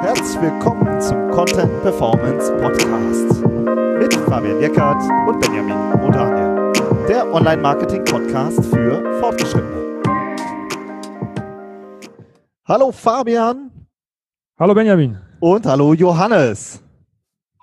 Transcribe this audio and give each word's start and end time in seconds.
Herzlich 0.00 0.40
willkommen 0.40 1.00
zum 1.00 1.30
Content 1.30 1.82
Performance 1.82 2.52
Podcast 2.56 3.44
mit 3.98 4.12
Fabian 4.14 4.60
Jeckert 4.60 5.02
und 5.28 5.40
Benjamin 5.40 5.76
Modaniel, 6.00 6.72
der 7.06 7.32
Online-Marketing-Podcast 7.32 8.64
für 8.66 9.20
Fortgeschrittene. 9.20 10.02
Hallo 12.66 12.90
Fabian. 12.90 13.70
Hallo 14.58 14.74
Benjamin. 14.74 15.18
Und 15.38 15.66
hallo 15.66 15.94
Johannes. 15.94 16.82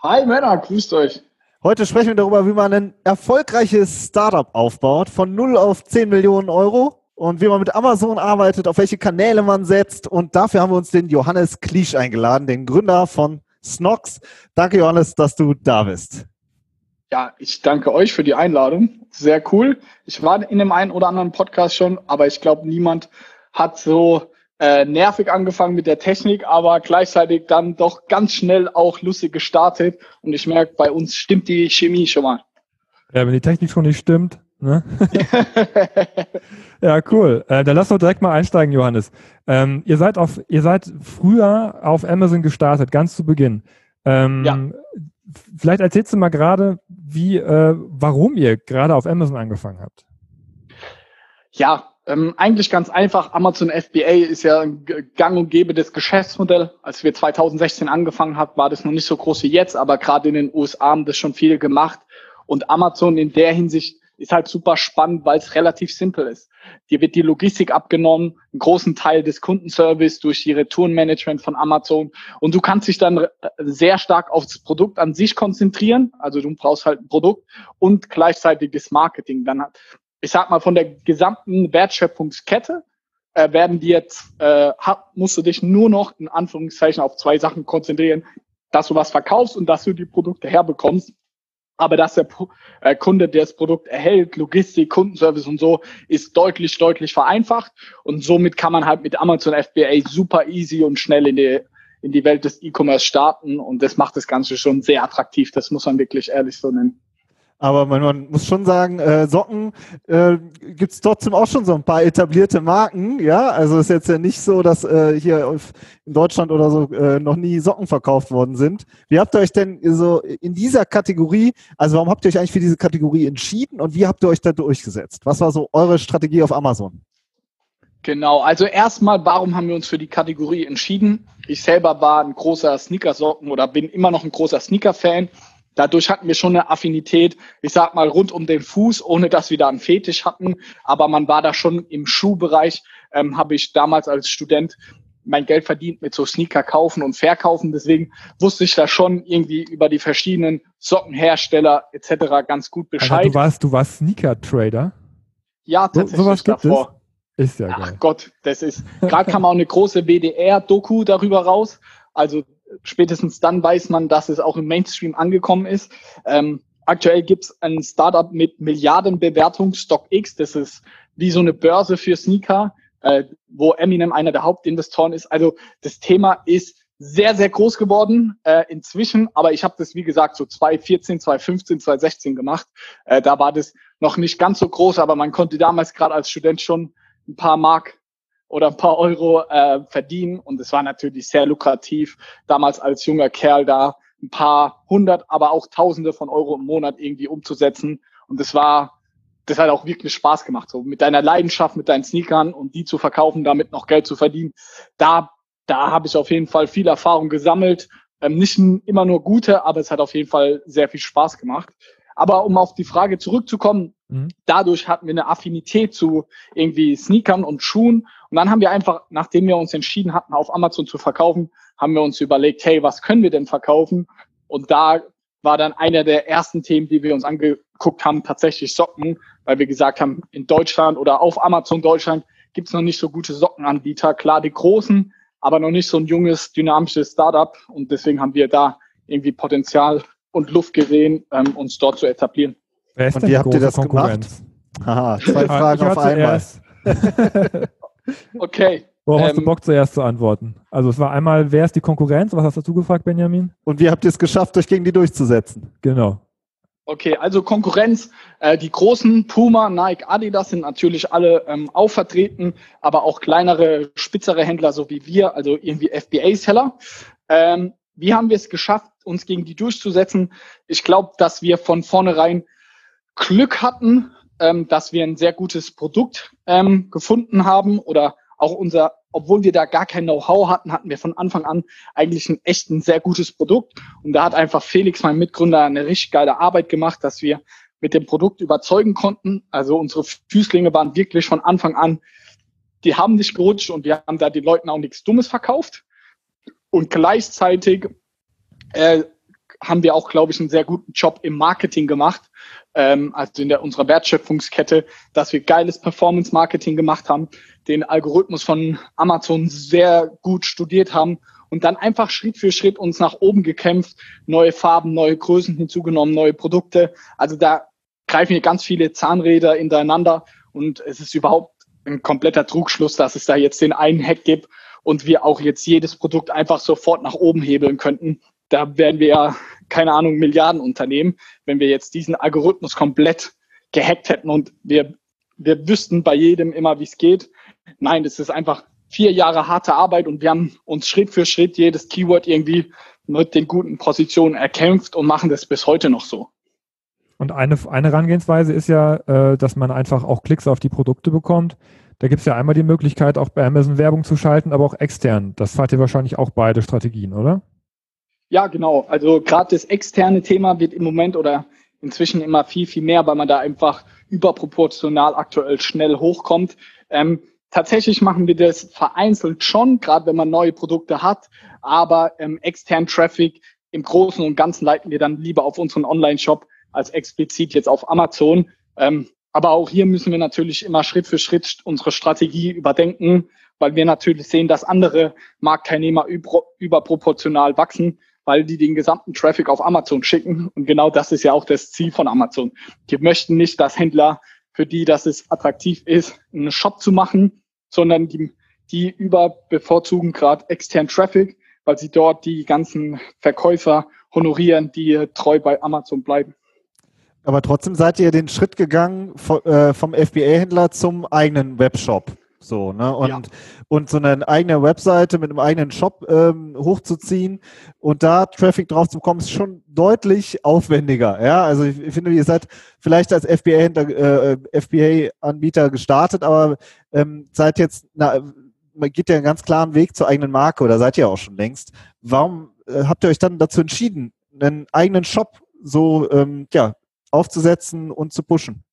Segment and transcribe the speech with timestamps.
[0.04, 1.24] Hi Männer, grüßt euch.
[1.64, 6.50] Heute sprechen wir darüber, wie man ein erfolgreiches Startup aufbaut, von 0 auf 10 Millionen
[6.50, 10.08] Euro und wie man mit Amazon arbeitet, auf welche Kanäle man setzt.
[10.08, 14.22] Und dafür haben wir uns den Johannes Kliesch eingeladen, den Gründer von Snox.
[14.54, 16.28] Danke, Johannes, dass du da bist.
[17.12, 19.08] Ja, ich danke euch für die Einladung.
[19.10, 19.80] Sehr cool.
[20.06, 23.10] Ich war in dem einen oder anderen Podcast schon, aber ich glaube, niemand
[23.52, 29.02] hat so äh, nervig angefangen mit der Technik, aber gleichzeitig dann doch ganz schnell auch
[29.02, 30.00] lustig gestartet.
[30.22, 32.44] Und ich merke, bei uns stimmt die Chemie schon mal.
[33.12, 34.38] Ja, wenn die Technik schon nicht stimmt.
[34.60, 34.84] Ne?
[36.82, 37.46] ja, cool.
[37.48, 39.12] Äh, dann lass doch direkt mal einsteigen, Johannes.
[39.46, 43.64] Ähm, ihr seid auf, ihr seid früher auf Amazon gestartet, ganz zu Beginn.
[44.04, 44.58] Ähm, ja.
[45.58, 50.06] Vielleicht erzählst du mal gerade, wie, äh, warum ihr gerade auf Amazon angefangen habt.
[51.52, 53.34] Ja, ähm, eigentlich ganz einfach.
[53.34, 56.72] Amazon FBA ist ja ein gang und gäbe des Geschäftsmodell.
[56.82, 60.30] Als wir 2016 angefangen haben, war das noch nicht so groß wie jetzt, aber gerade
[60.30, 62.00] in den USA haben das schon viele gemacht.
[62.46, 66.50] Und Amazon in der Hinsicht ist halt super spannend, weil es relativ simpel ist.
[66.90, 72.12] Dir wird die Logistik abgenommen, einen großen Teil des Kundenservice durch die Retourenmanagement von Amazon
[72.40, 76.12] und du kannst dich dann sehr stark aufs Produkt an sich konzentrieren.
[76.20, 77.48] Also du brauchst halt ein Produkt
[77.80, 79.46] und gleichzeitig das Marketing.
[79.46, 79.64] Dann
[80.22, 82.84] ich sag mal, von der gesamten Wertschöpfungskette
[83.34, 84.72] äh, werden die jetzt, äh,
[85.14, 88.26] musst du dich nur noch in Anführungszeichen auf zwei Sachen konzentrieren,
[88.72, 91.14] dass du was verkaufst und dass du die Produkte herbekommst.
[91.78, 92.28] Aber dass der
[92.82, 97.72] äh, Kunde, der das Produkt erhält, Logistik, Kundenservice und so, ist deutlich, deutlich vereinfacht.
[98.04, 101.60] Und somit kann man halt mit Amazon FBA super easy und schnell in die,
[102.02, 103.60] in die Welt des E-Commerce starten.
[103.60, 105.52] Und das macht das Ganze schon sehr attraktiv.
[105.52, 107.00] Das muss man wirklich ehrlich so nennen.
[107.60, 109.74] Aber man, man, muss schon sagen, äh, Socken
[110.08, 110.38] äh,
[110.76, 113.50] gibt es trotzdem auch schon so ein paar etablierte Marken, ja.
[113.50, 115.58] Also ist jetzt ja nicht so, dass äh, hier
[116.06, 118.84] in Deutschland oder so äh, noch nie Socken verkauft worden sind.
[119.10, 122.52] Wie habt ihr euch denn so in dieser Kategorie, also warum habt ihr euch eigentlich
[122.52, 125.26] für diese Kategorie entschieden und wie habt ihr euch da durchgesetzt?
[125.26, 127.02] Was war so eure Strategie auf Amazon?
[128.04, 131.28] Genau, also erstmal, warum haben wir uns für die Kategorie entschieden?
[131.48, 135.28] Ich selber war ein großer Sneakersocken oder bin immer noch ein großer Sneaker-Fan
[135.78, 139.50] Dadurch hatten wir schon eine Affinität, ich sag mal, rund um den Fuß, ohne dass
[139.50, 140.56] wir da einen Fetisch hatten.
[140.84, 142.84] Aber man war da schon im Schuhbereich,
[143.14, 144.76] ähm, habe ich damals als Student
[145.28, 147.72] mein Geld verdient mit so Sneaker kaufen und verkaufen.
[147.72, 152.48] Deswegen wusste ich da schon irgendwie über die verschiedenen Sockenhersteller etc.
[152.48, 153.20] ganz gut Bescheid.
[153.20, 154.94] Also du warst, du warst Sneaker-Trader?
[155.66, 157.02] Ja, tatsächlich so, sowas davor.
[157.36, 157.52] Es?
[157.52, 157.98] Ist ja Ach geil.
[158.00, 161.80] Gott, das ist, gerade kam auch eine große WDR-Doku darüber raus.
[162.16, 162.44] Also
[162.84, 165.92] spätestens dann weiß man, dass es auch im Mainstream angekommen ist.
[166.26, 170.82] Ähm, aktuell gibt es ein Startup mit Milliardenbewertung, StockX, das ist
[171.16, 175.26] wie so eine Börse für Sneaker, äh, wo Eminem einer der Hauptinvestoren ist.
[175.28, 180.04] Also das Thema ist sehr, sehr groß geworden äh, inzwischen, aber ich habe das, wie
[180.04, 182.68] gesagt, so 2014, 2015, 2016 gemacht.
[183.06, 186.30] Äh, da war das noch nicht ganz so groß, aber man konnte damals gerade als
[186.30, 186.94] Student schon
[187.28, 188.00] ein paar Mark
[188.48, 190.40] oder ein paar Euro äh, verdienen.
[190.40, 195.52] Und es war natürlich sehr lukrativ, damals als junger Kerl da ein paar hundert, aber
[195.52, 198.02] auch Tausende von Euro im Monat irgendwie umzusetzen.
[198.28, 199.00] Und das war,
[199.46, 202.86] das hat auch wirklich Spaß gemacht, so mit deiner Leidenschaft, mit deinen Sneakern und die
[202.86, 204.54] zu verkaufen, damit noch Geld zu verdienen.
[204.98, 205.32] Da,
[205.66, 207.90] da habe ich auf jeden Fall viel Erfahrung gesammelt.
[208.20, 211.70] Ähm, nicht immer nur gute, aber es hat auf jeden Fall sehr viel Spaß gemacht.
[212.16, 214.30] Aber um auf die Frage zurückzukommen, mhm.
[214.46, 216.26] dadurch hatten wir eine Affinität zu
[216.56, 218.08] irgendwie Sneakern und Schuhen.
[218.30, 221.94] Und dann haben wir einfach, nachdem wir uns entschieden hatten, auf Amazon zu verkaufen, haben
[221.94, 224.08] wir uns überlegt, hey, was können wir denn verkaufen?
[224.48, 225.02] Und da
[225.42, 229.68] war dann einer der ersten Themen, die wir uns angeguckt haben, tatsächlich Socken, weil wir
[229.68, 234.14] gesagt haben, in Deutschland oder auf Amazon Deutschland gibt es noch nicht so gute Sockenanbieter.
[234.14, 237.56] Klar, die großen, aber noch nicht so ein junges, dynamisches Startup.
[237.68, 242.56] Und deswegen haben wir da irgendwie Potenzial und Luft gesehen, ähm, uns dort zu etablieren.
[242.98, 244.28] Wer ist und wie habt ihr das gemacht?
[244.84, 246.42] Haha, zwei Fragen auf einmal.
[248.40, 248.86] okay.
[249.06, 250.56] Worauf ähm, hast du ähm, Bock zuerst zu antworten?
[250.72, 252.34] Also es war einmal, wer ist die Konkurrenz?
[252.34, 253.54] Was hast du gefragt, Benjamin?
[253.64, 255.72] Und wie habt ihr es geschafft, euch gegen die durchzusetzen?
[255.82, 256.22] Genau.
[256.86, 258.10] Okay, also Konkurrenz,
[258.40, 263.92] äh, die großen Puma, Nike, Adidas sind natürlich alle ähm, auch vertreten, aber auch kleinere,
[263.94, 266.78] spitzere Händler, so wie wir, also irgendwie FBA-Seller.
[267.30, 270.34] Ähm, wie haben wir es geschafft, uns gegen die durchzusetzen?
[270.66, 272.44] Ich glaube, dass wir von vornherein
[273.18, 278.94] Glück hatten, ähm, dass wir ein sehr gutes Produkt ähm, gefunden haben oder auch unser
[279.18, 281.64] obwohl wir da gar kein Know-how hatten, hatten wir von Anfang an
[281.96, 283.74] eigentlich ein echt ein sehr gutes Produkt.
[284.04, 287.42] Und da hat einfach Felix, mein Mitgründer, eine richtig geile Arbeit gemacht, dass wir
[287.80, 289.48] mit dem Produkt überzeugen konnten.
[289.50, 292.00] Also unsere Füßlinge waren wirklich von Anfang an,
[292.84, 295.84] die haben nicht gerutscht und wir haben da den Leuten auch nichts Dummes verkauft.
[296.70, 297.88] Und gleichzeitig
[298.74, 299.04] äh,
[299.64, 302.22] haben wir auch, glaube ich, einen sehr guten Job im Marketing gemacht,
[302.76, 307.30] ähm, also in der, unserer Wertschöpfungskette, dass wir geiles Performance-Marketing gemacht haben,
[307.68, 311.20] den Algorithmus von Amazon sehr gut studiert haben
[311.50, 316.14] und dann einfach Schritt für Schritt uns nach oben gekämpft, neue Farben, neue Größen hinzugenommen,
[316.14, 316.94] neue Produkte.
[317.18, 317.68] Also da
[318.08, 321.54] greifen hier ganz viele Zahnräder hintereinander und es ist überhaupt
[321.86, 324.50] ein kompletter Trugschluss, dass es da jetzt den einen Hack gibt
[324.84, 328.22] und wir auch jetzt jedes Produkt einfach sofort nach oben hebeln könnten.
[328.50, 329.36] Da wären wir ja,
[329.70, 333.34] keine Ahnung, Milliardenunternehmen, wenn wir jetzt diesen Algorithmus komplett
[333.72, 334.94] gehackt hätten und wir,
[335.38, 337.30] wir wüssten bei jedem immer, wie es geht.
[337.80, 341.58] Nein, das ist einfach vier Jahre harte Arbeit und wir haben uns Schritt für Schritt
[341.58, 342.72] jedes Keyword irgendwie
[343.06, 346.30] mit den guten Positionen erkämpft und machen das bis heute noch so.
[347.18, 351.10] Und eine, eine Herangehensweise ist ja, äh, dass man einfach auch Klicks auf die Produkte
[351.10, 351.58] bekommt.
[352.00, 354.76] Da gibt es ja einmal die Möglichkeit, auch bei Amazon Werbung zu schalten, aber auch
[354.76, 355.34] extern.
[355.36, 357.42] Das fahrt ihr wahrscheinlich auch beide Strategien, oder?
[358.30, 358.86] Ja, genau.
[358.90, 361.46] Also gerade das externe Thema wird im Moment oder
[361.82, 366.58] inzwischen immer viel, viel mehr, weil man da einfach überproportional aktuell schnell hochkommt.
[366.90, 367.22] Ähm,
[367.52, 371.30] tatsächlich machen wir das vereinzelt schon, gerade wenn man neue Produkte hat,
[371.62, 373.42] aber ähm, externen Traffic
[373.72, 377.90] im Großen und Ganzen leiten wir dann lieber auf unseren Online-Shop als explizit jetzt auf
[377.90, 378.50] Amazon.
[378.78, 383.30] Ähm, aber auch hier müssen wir natürlich immer Schritt für Schritt unsere Strategie überdenken,
[383.60, 389.48] weil wir natürlich sehen, dass andere Marktteilnehmer über, überproportional wachsen, weil die den gesamten Traffic
[389.48, 390.50] auf Amazon schicken.
[390.54, 392.52] Und genau das ist ja auch das Ziel von Amazon.
[392.90, 394.20] Die möchten nicht, dass Händler,
[394.52, 398.34] für die dass es attraktiv ist, einen Shop zu machen, sondern die,
[398.70, 405.62] die überbevorzugen gerade extern Traffic, weil sie dort die ganzen Verkäufer honorieren, die treu bei
[405.62, 406.36] Amazon bleiben.
[407.24, 409.14] Aber trotzdem seid ihr den Schritt gegangen
[409.46, 412.12] äh, vom FBA-Händler zum eigenen Webshop.
[412.40, 412.96] So, ne?
[412.96, 413.22] Und, ja.
[413.68, 417.40] und so eine eigene Webseite mit einem eigenen Shop ähm, hochzuziehen
[417.80, 421.24] und da Traffic drauf zu bekommen, ist schon deutlich aufwendiger.
[421.24, 422.48] Ja, also ich, ich finde, ihr seid
[422.80, 426.58] vielleicht als FBA-Händler, äh, FBA-Anbieter gestartet, aber
[426.92, 428.22] ähm, seid jetzt, na,
[428.74, 431.38] man geht ja einen ganz klaren Weg zur eigenen Marke oder seid ihr auch schon
[431.38, 431.72] längst.
[432.02, 436.74] Warum äh, habt ihr euch dann dazu entschieden, einen eigenen Shop so ähm, ja,
[437.10, 438.64] aufzusetzen und zu pushen?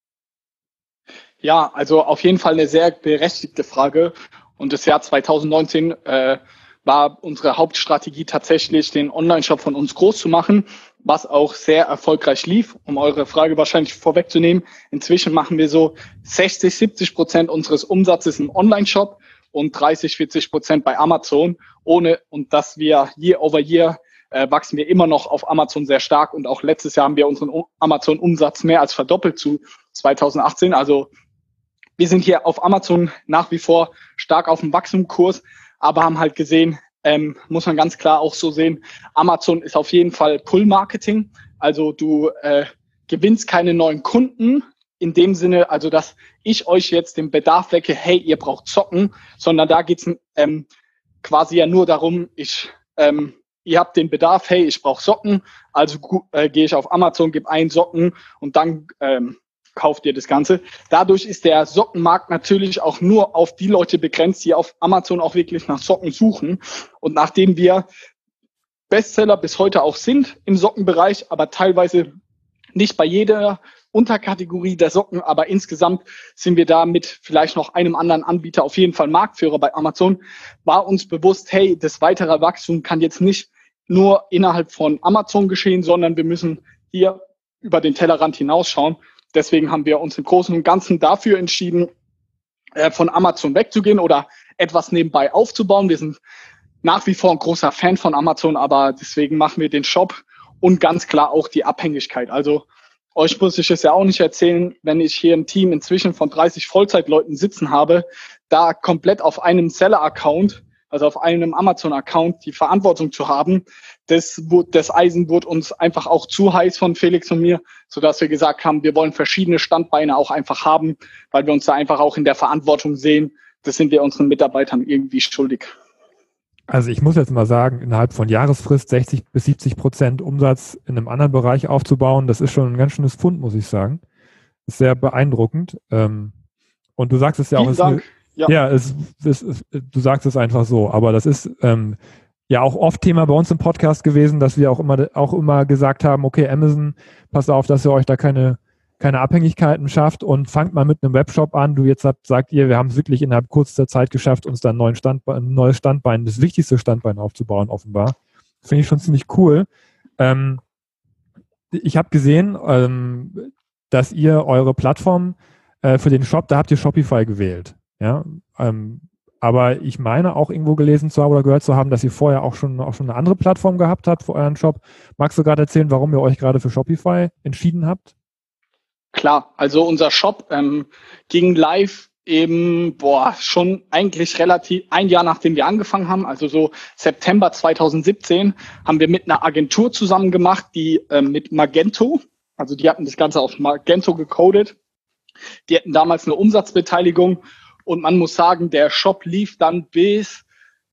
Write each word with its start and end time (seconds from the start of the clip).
Ja, 1.45 1.71
also 1.75 2.03
auf 2.03 2.23
jeden 2.25 2.39
Fall 2.39 2.55
eine 2.55 2.67
sehr 2.67 2.91
berechtigte 2.91 3.65
Frage. 3.65 4.15
Und 4.57 4.73
das 4.73 4.87
Jahr 4.87 5.03
2019 5.03 5.95
äh, 6.07 6.39
war 6.85 7.23
unsere 7.23 7.59
Hauptstrategie 7.59 8.25
tatsächlich, 8.25 8.91
den 8.93 9.11
Online-Shop 9.11 9.61
von 9.61 9.75
uns 9.75 9.95
groß 9.95 10.17
zu 10.17 10.31
machen, 10.31 10.65
was 11.01 11.27
auch 11.27 11.53
sehr 11.53 11.85
erfolgreich 11.85 12.47
lief. 12.47 12.79
Um 12.87 12.97
eure 12.97 13.27
Frage 13.27 13.59
wahrscheinlich 13.59 13.93
vorwegzunehmen, 13.93 14.63
inzwischen 14.91 15.35
machen 15.35 15.59
wir 15.59 15.69
so 15.69 15.97
60, 16.23 16.75
70 16.75 17.15
Prozent 17.15 17.51
unseres 17.51 17.85
Umsatzes 17.85 18.41
im 18.41 18.49
Online-Shop 18.49 19.19
und 19.53 19.73
30, 19.73 20.17
40 20.17 20.51
Prozent 20.51 20.83
bei 20.83 20.97
Amazon, 20.99 21.59
ohne 21.85 22.21
und 22.31 22.55
dass 22.55 22.79
wir 22.79 23.11
year 23.19 23.43
over 23.43 23.61
year 23.61 23.99
äh, 24.31 24.51
wachsen 24.51 24.79
wir 24.79 24.89
immer 24.89 25.07
noch 25.07 25.27
auf 25.27 25.47
Amazon 25.49 25.85
sehr 25.85 26.01
stark 26.01 26.33
und 26.33 26.47
auch 26.47 26.63
letztes 26.63 26.97
Jahr 26.97 27.05
haben 27.05 27.17
wir 27.17 27.29
unseren 27.29 27.51
Amazon-Umsatz 27.81 28.65
mehr 28.65 28.81
als 28.81 28.95
verdoppelt 28.95 29.39
zu 29.39 29.61
2018. 29.93 30.73
Also 30.73 31.11
wir 31.97 32.09
sind 32.09 32.25
hier 32.25 32.47
auf 32.47 32.63
Amazon 32.65 33.11
nach 33.27 33.51
wie 33.51 33.59
vor 33.59 33.91
stark 34.17 34.49
auf 34.49 34.61
dem 34.61 34.73
Wachstumskurs, 34.73 35.43
aber 35.79 36.03
haben 36.03 36.19
halt 36.19 36.35
gesehen, 36.35 36.79
ähm, 37.05 37.37
muss 37.49 37.67
man 37.67 37.77
ganz 37.77 37.99
klar 37.99 38.21
auch 38.21 38.35
so 38.35 38.51
sehen, 38.51 38.85
Amazon 39.15 39.63
ist 39.63 39.77
auf 39.77 39.93
jeden 39.93 40.11
Fall 40.11 40.39
Pull-Marketing. 40.39 41.31
Also 41.59 41.93
du 41.93 42.31
äh, 42.43 42.65
gewinnst 43.07 43.47
keine 43.47 43.75
neuen 43.75 44.03
Kunden 44.03 44.65
in 44.99 45.13
dem 45.13 45.35
Sinne, 45.35 45.71
also 45.71 45.91
dass 45.91 46.17
ich 46.43 46.67
euch 46.67 46.91
jetzt 46.91 47.17
den 47.17 47.31
Bedarf 47.31 47.73
wecke, 47.73 47.95
hey, 47.95 48.17
ihr 48.17 48.39
braucht 48.39 48.69
Zocken, 48.69 49.15
sondern 49.37 49.69
da 49.69 49.83
geht's 49.83 50.09
ähm, 50.37 50.67
quasi 51.23 51.57
ja 51.57 51.67
nur 51.67 51.85
darum, 51.85 52.29
ich 52.35 52.71
ähm, 52.97 53.35
ihr 53.65 53.81
habt 53.81 53.97
den 53.97 54.11
Bedarf, 54.11 54.49
hey, 54.51 54.65
ich 54.65 54.81
brauche 54.83 55.03
Socken, 55.03 55.43
also 55.73 55.99
äh, 56.33 56.49
gehe 56.49 56.67
ich 56.67 56.75
auf 56.75 56.93
Amazon, 56.93 57.33
gebe 57.33 57.51
ein 57.51 57.71
Socken 57.71 58.15
und 58.41 58.57
dann 58.57 58.87
ähm, 59.01 59.39
kauft 59.75 60.07
ihr 60.07 60.15
das 60.15 60.29
Ganze. 60.29 60.61
Dadurch 60.91 61.27
ist 61.27 61.45
der 61.45 61.67
Sockenmarkt 61.67 62.31
natürlich 62.31 62.81
auch 62.81 63.01
nur 63.01 63.35
auf 63.35 63.57
die 63.57 63.67
Leute 63.67 63.99
begrenzt, 63.99 64.45
die 64.45 64.55
auf 64.55 64.75
Amazon 64.81 65.21
auch 65.21 65.35
wirklich 65.35 65.69
nach 65.69 65.79
Socken 65.79 66.13
suchen. 66.13 66.61
Und 67.01 67.15
nachdem 67.15 67.57
wir 67.57 67.87
Bestseller 68.89 69.37
bis 69.37 69.59
heute 69.59 69.83
auch 69.83 69.97
sind 69.97 70.37
im 70.45 70.57
Sockenbereich, 70.57 71.31
aber 71.31 71.51
teilweise 71.51 72.13
nicht 72.75 72.97
bei 72.97 73.05
jeder 73.05 73.61
Unterkategorie 73.93 74.77
der 74.77 74.91
Socken, 74.91 75.21
aber 75.21 75.47
insgesamt 75.47 76.03
sind 76.35 76.57
wir 76.57 76.67
da 76.67 76.85
mit 76.85 77.07
vielleicht 77.07 77.57
noch 77.57 77.75
einem 77.75 77.95
anderen 77.95 78.25
Anbieter 78.25 78.65
auf 78.65 78.77
jeden 78.77 78.93
Fall 78.93 79.07
Marktführer 79.07 79.59
bei 79.59 79.73
Amazon, 79.75 80.23
war 80.65 80.87
uns 80.87 81.07
bewusst, 81.07 81.53
hey, 81.53 81.79
das 81.79 82.01
weitere 82.01 82.41
Wachstum 82.41 82.83
kann 82.83 83.01
jetzt 83.01 83.21
nicht 83.21 83.51
nur 83.87 84.25
innerhalb 84.31 84.73
von 84.73 84.99
Amazon 85.03 85.49
geschehen, 85.49 85.83
sondern 85.83 86.17
wir 86.17 86.25
müssen 86.25 86.65
hier 86.91 87.21
über 87.61 87.81
den 87.81 87.95
Tellerrand 87.95 88.37
hinausschauen. 88.37 88.97
Deswegen 89.35 89.71
haben 89.71 89.85
wir 89.85 90.01
uns 90.01 90.17
im 90.19 90.25
Großen 90.25 90.55
und 90.55 90.63
Ganzen 90.63 90.99
dafür 90.99 91.39
entschieden, 91.39 91.89
äh, 92.75 92.91
von 92.91 93.09
Amazon 93.09 93.55
wegzugehen 93.55 93.99
oder 93.99 94.29
etwas 94.57 94.93
nebenbei 94.93 95.33
aufzubauen. 95.33 95.89
Wir 95.89 95.99
sind 95.99 96.21
nach 96.83 97.07
wie 97.07 97.15
vor 97.15 97.31
ein 97.31 97.39
großer 97.39 97.73
Fan 97.73 97.97
von 97.97 98.15
Amazon, 98.15 98.57
aber 98.57 98.93
deswegen 98.93 99.37
machen 99.37 99.61
wir 99.61 99.71
den 99.71 99.85
Shop 99.85 100.15
und 100.61 100.81
ganz 100.81 101.07
klar 101.07 101.31
auch 101.31 101.49
die 101.49 101.65
Abhängigkeit. 101.65 102.31
Also 102.31 102.65
euch 103.15 103.41
muss 103.41 103.59
ich 103.59 103.71
es 103.71 103.83
ja 103.83 103.93
auch 103.93 104.05
nicht 104.05 104.21
erzählen, 104.21 104.75
wenn 104.83 105.01
ich 105.01 105.15
hier 105.15 105.35
ein 105.35 105.47
Team 105.47 105.73
inzwischen 105.73 106.15
von 106.15 106.31
30 106.31 106.67
Vollzeitleuten 106.67 107.37
sitzen 107.37 107.71
habe, 107.71 108.05
da 108.49 108.75
komplett 108.75 109.23
auf 109.23 109.43
einem 109.43 109.71
Seller-Account 109.71 110.65
also 110.95 111.09
auf 111.09 111.21
einem 111.21 111.55
Amazon-Account, 111.55 112.47
die 112.47 112.53
Verantwortung 112.53 113.11
zu 113.11 113.27
haben. 113.27 113.65
Das, 114.07 114.43
das 114.71 114.95
Eisen 114.95 115.29
wurde 115.29 115.49
uns 115.49 115.73
einfach 115.73 116.07
auch 116.07 116.27
zu 116.27 116.53
heiß 116.53 116.77
von 116.77 116.95
Felix 116.95 117.31
und 117.31 117.41
mir, 117.41 117.61
sodass 117.89 118.21
wir 118.21 118.29
gesagt 118.29 118.65
haben, 118.65 118.83
wir 118.83 118.95
wollen 118.95 119.13
verschiedene 119.13 119.59
Standbeine 119.59 120.17
auch 120.17 120.31
einfach 120.31 120.65
haben, 120.65 120.97
weil 121.31 121.47
wir 121.47 121.53
uns 121.53 121.65
da 121.65 121.73
einfach 121.73 122.01
auch 122.01 122.17
in 122.17 122.25
der 122.25 122.35
Verantwortung 122.35 122.97
sehen. 122.97 123.33
Das 123.63 123.77
sind 123.77 123.91
wir 123.91 124.03
unseren 124.03 124.29
Mitarbeitern 124.29 124.83
irgendwie 124.83 125.21
schuldig. 125.21 125.67
Also 126.67 126.91
ich 126.91 127.03
muss 127.03 127.17
jetzt 127.17 127.31
mal 127.31 127.47
sagen, 127.47 127.83
innerhalb 127.83 128.13
von 128.13 128.29
Jahresfrist 128.29 128.89
60 128.89 129.25
bis 129.33 129.45
70 129.45 129.77
Prozent 129.77 130.23
Umsatz 130.23 130.79
in 130.87 130.97
einem 130.97 131.09
anderen 131.09 131.33
Bereich 131.33 131.69
aufzubauen, 131.69 132.27
das 132.27 132.41
ist 132.41 132.53
schon 132.53 132.73
ein 132.73 132.79
ganz 132.79 132.93
schönes 132.93 133.15
Fund, 133.15 133.39
muss 133.41 133.55
ich 133.55 133.67
sagen. 133.67 134.01
ist 134.67 134.79
sehr 134.79 134.95
beeindruckend. 134.95 135.79
Ähm, 135.91 136.33
und 136.95 137.13
du 137.13 137.19
sagst 137.19 137.41
es 137.41 137.51
ja 137.51 137.59
auch, 137.59 137.67
es 137.67 137.73
ist, 137.73 137.81
eine, 137.81 138.03
Ja, 138.35 138.49
ja 138.49 138.71
es, 138.71 138.95
es, 139.25 139.43
es, 139.43 139.65
du 139.71 140.01
sagst 140.01 140.27
es 140.27 140.37
einfach 140.37 140.65
so, 140.65 140.91
aber 140.91 141.13
das 141.13 141.27
ist 141.27 141.51
ähm, 141.61 141.97
ja 142.49 142.61
auch 142.61 142.75
oft 142.75 143.01
Thema 143.01 143.27
bei 143.27 143.35
uns 143.35 143.51
im 143.51 143.59
Podcast 143.59 144.05
gewesen, 144.05 144.41
dass 144.41 144.59
wir 144.59 144.71
auch 144.71 144.81
immer 144.81 145.09
auch 145.15 145.33
immer 145.33 145.65
gesagt 145.65 146.05
haben, 146.05 146.25
okay, 146.25 146.49
Amazon, 146.49 146.95
passt 147.33 147.51
auf, 147.51 147.67
dass 147.67 147.85
ihr 147.85 147.93
euch 147.93 148.07
da 148.07 148.17
keine 148.17 148.59
keine 148.99 149.21
Abhängigkeiten 149.21 149.89
schafft 149.89 150.23
und 150.23 150.51
fangt 150.51 150.73
mal 150.73 150.85
mit 150.85 151.03
einem 151.03 151.15
Webshop 151.15 151.55
an. 151.55 151.75
Du 151.75 151.85
jetzt 151.85 152.05
habt, 152.05 152.27
sagt 152.27 152.53
ihr, 152.53 152.69
wir 152.69 152.77
haben 152.77 152.89
es 152.89 152.97
wirklich 152.97 153.23
innerhalb 153.23 153.49
kurzer 153.49 153.87
Zeit 153.87 154.11
geschafft, 154.11 154.47
uns 154.47 154.61
da 154.61 154.71
ein, 154.71 154.77
neuen 154.77 154.95
Standbein, 154.95 155.37
ein 155.37 155.55
neues 155.55 155.77
Standbein, 155.77 156.25
das 156.25 156.41
wichtigste 156.41 156.79
Standbein 156.79 157.19
aufzubauen, 157.19 157.69
offenbar. 157.69 158.15
Finde 158.63 158.83
ich 158.83 158.87
schon 158.87 159.01
ziemlich 159.01 159.25
cool. 159.37 159.67
Ähm, 160.19 160.61
ich 161.71 161.97
habe 161.97 162.09
gesehen, 162.11 162.57
ähm, 162.67 163.53
dass 163.91 164.13
ihr 164.13 164.47
eure 164.47 164.75
Plattform 164.75 165.35
äh, 165.83 165.99
für 165.99 166.11
den 166.11 166.23
Shop, 166.23 166.49
da 166.49 166.57
habt 166.57 166.71
ihr 166.71 166.77
Shopify 166.77 167.27
gewählt. 167.27 167.75
Ja, 168.01 168.25
ähm, 168.59 169.03
aber 169.45 169.83
ich 169.83 169.99
meine 169.99 170.37
auch 170.37 170.49
irgendwo 170.49 170.75
gelesen 170.75 171.11
zu 171.11 171.23
haben 171.23 171.31
oder 171.31 171.43
gehört 171.43 171.63
zu 171.63 171.77
haben, 171.77 171.91
dass 171.91 172.03
ihr 172.03 172.11
vorher 172.11 172.43
auch 172.43 172.55
schon, 172.55 172.81
auch 172.81 172.95
schon 172.95 173.11
eine 173.11 173.19
andere 173.19 173.37
Plattform 173.37 173.77
gehabt 173.77 174.07
habt 174.07 174.23
für 174.23 174.35
euren 174.35 174.57
Shop. 174.57 174.81
Magst 175.19 175.37
du 175.37 175.45
gerade 175.45 175.61
erzählen, 175.61 175.91
warum 175.91 176.15
ihr 176.15 176.21
euch 176.23 176.39
gerade 176.39 176.61
für 176.61 176.71
Shopify 176.71 177.29
entschieden 177.43 177.85
habt? 177.85 178.15
Klar, 179.13 179.53
also 179.59 179.87
unser 179.87 180.11
Shop 180.11 180.47
ähm, 180.51 180.87
ging 181.29 181.55
live 181.55 182.09
eben, 182.25 182.97
boah, 182.97 183.35
schon 183.39 183.83
eigentlich 183.91 184.39
relativ 184.39 184.85
ein 184.89 185.11
Jahr 185.11 185.25
nachdem 185.25 185.57
wir 185.57 185.67
angefangen 185.67 186.09
haben, 186.09 186.25
also 186.25 186.49
so 186.49 186.71
September 186.97 187.53
2017, 187.53 188.55
haben 188.87 188.99
wir 188.99 189.09
mit 189.09 189.25
einer 189.25 189.45
Agentur 189.45 189.93
zusammen 189.93 190.31
gemacht, 190.31 190.69
die 190.75 191.03
ähm, 191.11 191.33
mit 191.33 191.53
Magento, 191.53 192.19
also 192.57 192.77
die 192.77 192.89
hatten 192.89 193.05
das 193.05 193.19
Ganze 193.19 193.43
auf 193.43 193.59
Magento 193.59 194.15
gecodet. 194.15 194.79
Die 195.69 195.77
hatten 195.77 195.93
damals 195.93 196.25
eine 196.25 196.35
Umsatzbeteiligung 196.37 197.43
und 197.85 198.01
man 198.01 198.19
muss 198.19 198.35
sagen, 198.35 198.71
der 198.71 198.91
Shop 198.91 199.25
lief 199.25 199.59
dann 199.59 199.87
bis 199.89 200.45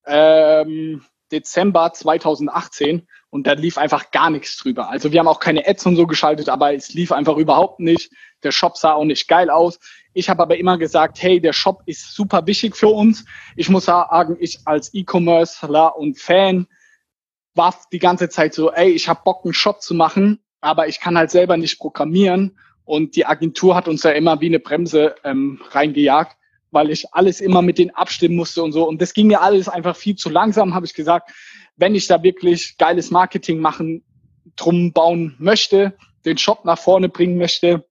ähm, 0.05 1.03
Dezember 1.31 1.93
2018 1.93 3.07
und 3.29 3.47
da 3.47 3.53
lief 3.53 3.77
einfach 3.77 4.11
gar 4.11 4.29
nichts 4.29 4.57
drüber. 4.57 4.89
Also 4.89 5.11
wir 5.11 5.19
haben 5.19 5.27
auch 5.27 5.39
keine 5.39 5.65
Ads 5.65 5.85
und 5.85 5.95
so 5.95 6.05
geschaltet, 6.05 6.49
aber 6.49 6.73
es 6.73 6.93
lief 6.93 7.11
einfach 7.11 7.37
überhaupt 7.37 7.79
nicht. 7.79 8.11
Der 8.43 8.51
Shop 8.51 8.77
sah 8.77 8.93
auch 8.93 9.05
nicht 9.05 9.27
geil 9.27 9.49
aus. 9.49 9.79
Ich 10.13 10.29
habe 10.29 10.43
aber 10.43 10.57
immer 10.57 10.77
gesagt, 10.77 11.21
hey, 11.21 11.39
der 11.39 11.53
Shop 11.53 11.81
ist 11.85 12.13
super 12.13 12.45
wichtig 12.45 12.75
für 12.75 12.89
uns. 12.89 13.23
Ich 13.55 13.69
muss 13.69 13.85
sagen, 13.85 14.35
ich 14.39 14.59
als 14.65 14.93
E-Commercer 14.93 15.95
und 15.95 16.19
Fan 16.19 16.67
war 17.53 17.75
die 17.91 17.99
ganze 17.99 18.27
Zeit 18.29 18.53
so, 18.53 18.71
ey, 18.71 18.89
ich 18.91 19.07
habe 19.07 19.21
Bock, 19.23 19.45
einen 19.45 19.53
Shop 19.53 19.81
zu 19.81 19.93
machen, 19.93 20.39
aber 20.59 20.87
ich 20.87 20.99
kann 20.99 21.17
halt 21.17 21.31
selber 21.31 21.55
nicht 21.55 21.79
programmieren. 21.79 22.57
Und 22.83 23.15
die 23.15 23.25
Agentur 23.25 23.75
hat 23.75 23.87
uns 23.87 24.03
ja 24.03 24.11
immer 24.11 24.41
wie 24.41 24.47
eine 24.47 24.59
Bremse 24.59 25.15
ähm, 25.23 25.61
reingejagt, 25.69 26.35
weil 26.71 26.89
ich 26.89 27.13
alles 27.13 27.41
immer 27.41 27.61
mit 27.61 27.77
denen 27.77 27.91
abstimmen 27.91 28.35
musste 28.35 28.63
und 28.63 28.71
so. 28.71 28.87
Und 28.87 29.01
das 29.01 29.13
ging 29.13 29.27
mir 29.27 29.41
alles 29.41 29.69
einfach 29.69 29.95
viel 29.95 30.15
zu 30.15 30.29
langsam, 30.29 30.73
habe 30.73 30.85
ich 30.85 30.93
gesagt. 30.93 31.31
Wenn 31.75 31.95
ich 31.95 32.07
da 32.07 32.23
wirklich 32.23 32.77
geiles 32.77 33.11
Marketing 33.11 33.59
machen, 33.59 34.03
drum 34.55 34.91
bauen 34.93 35.35
möchte, 35.37 35.97
den 36.25 36.37
Shop 36.37 36.65
nach 36.65 36.79
vorne 36.79 37.09
bringen 37.09 37.37
möchte, 37.37 37.85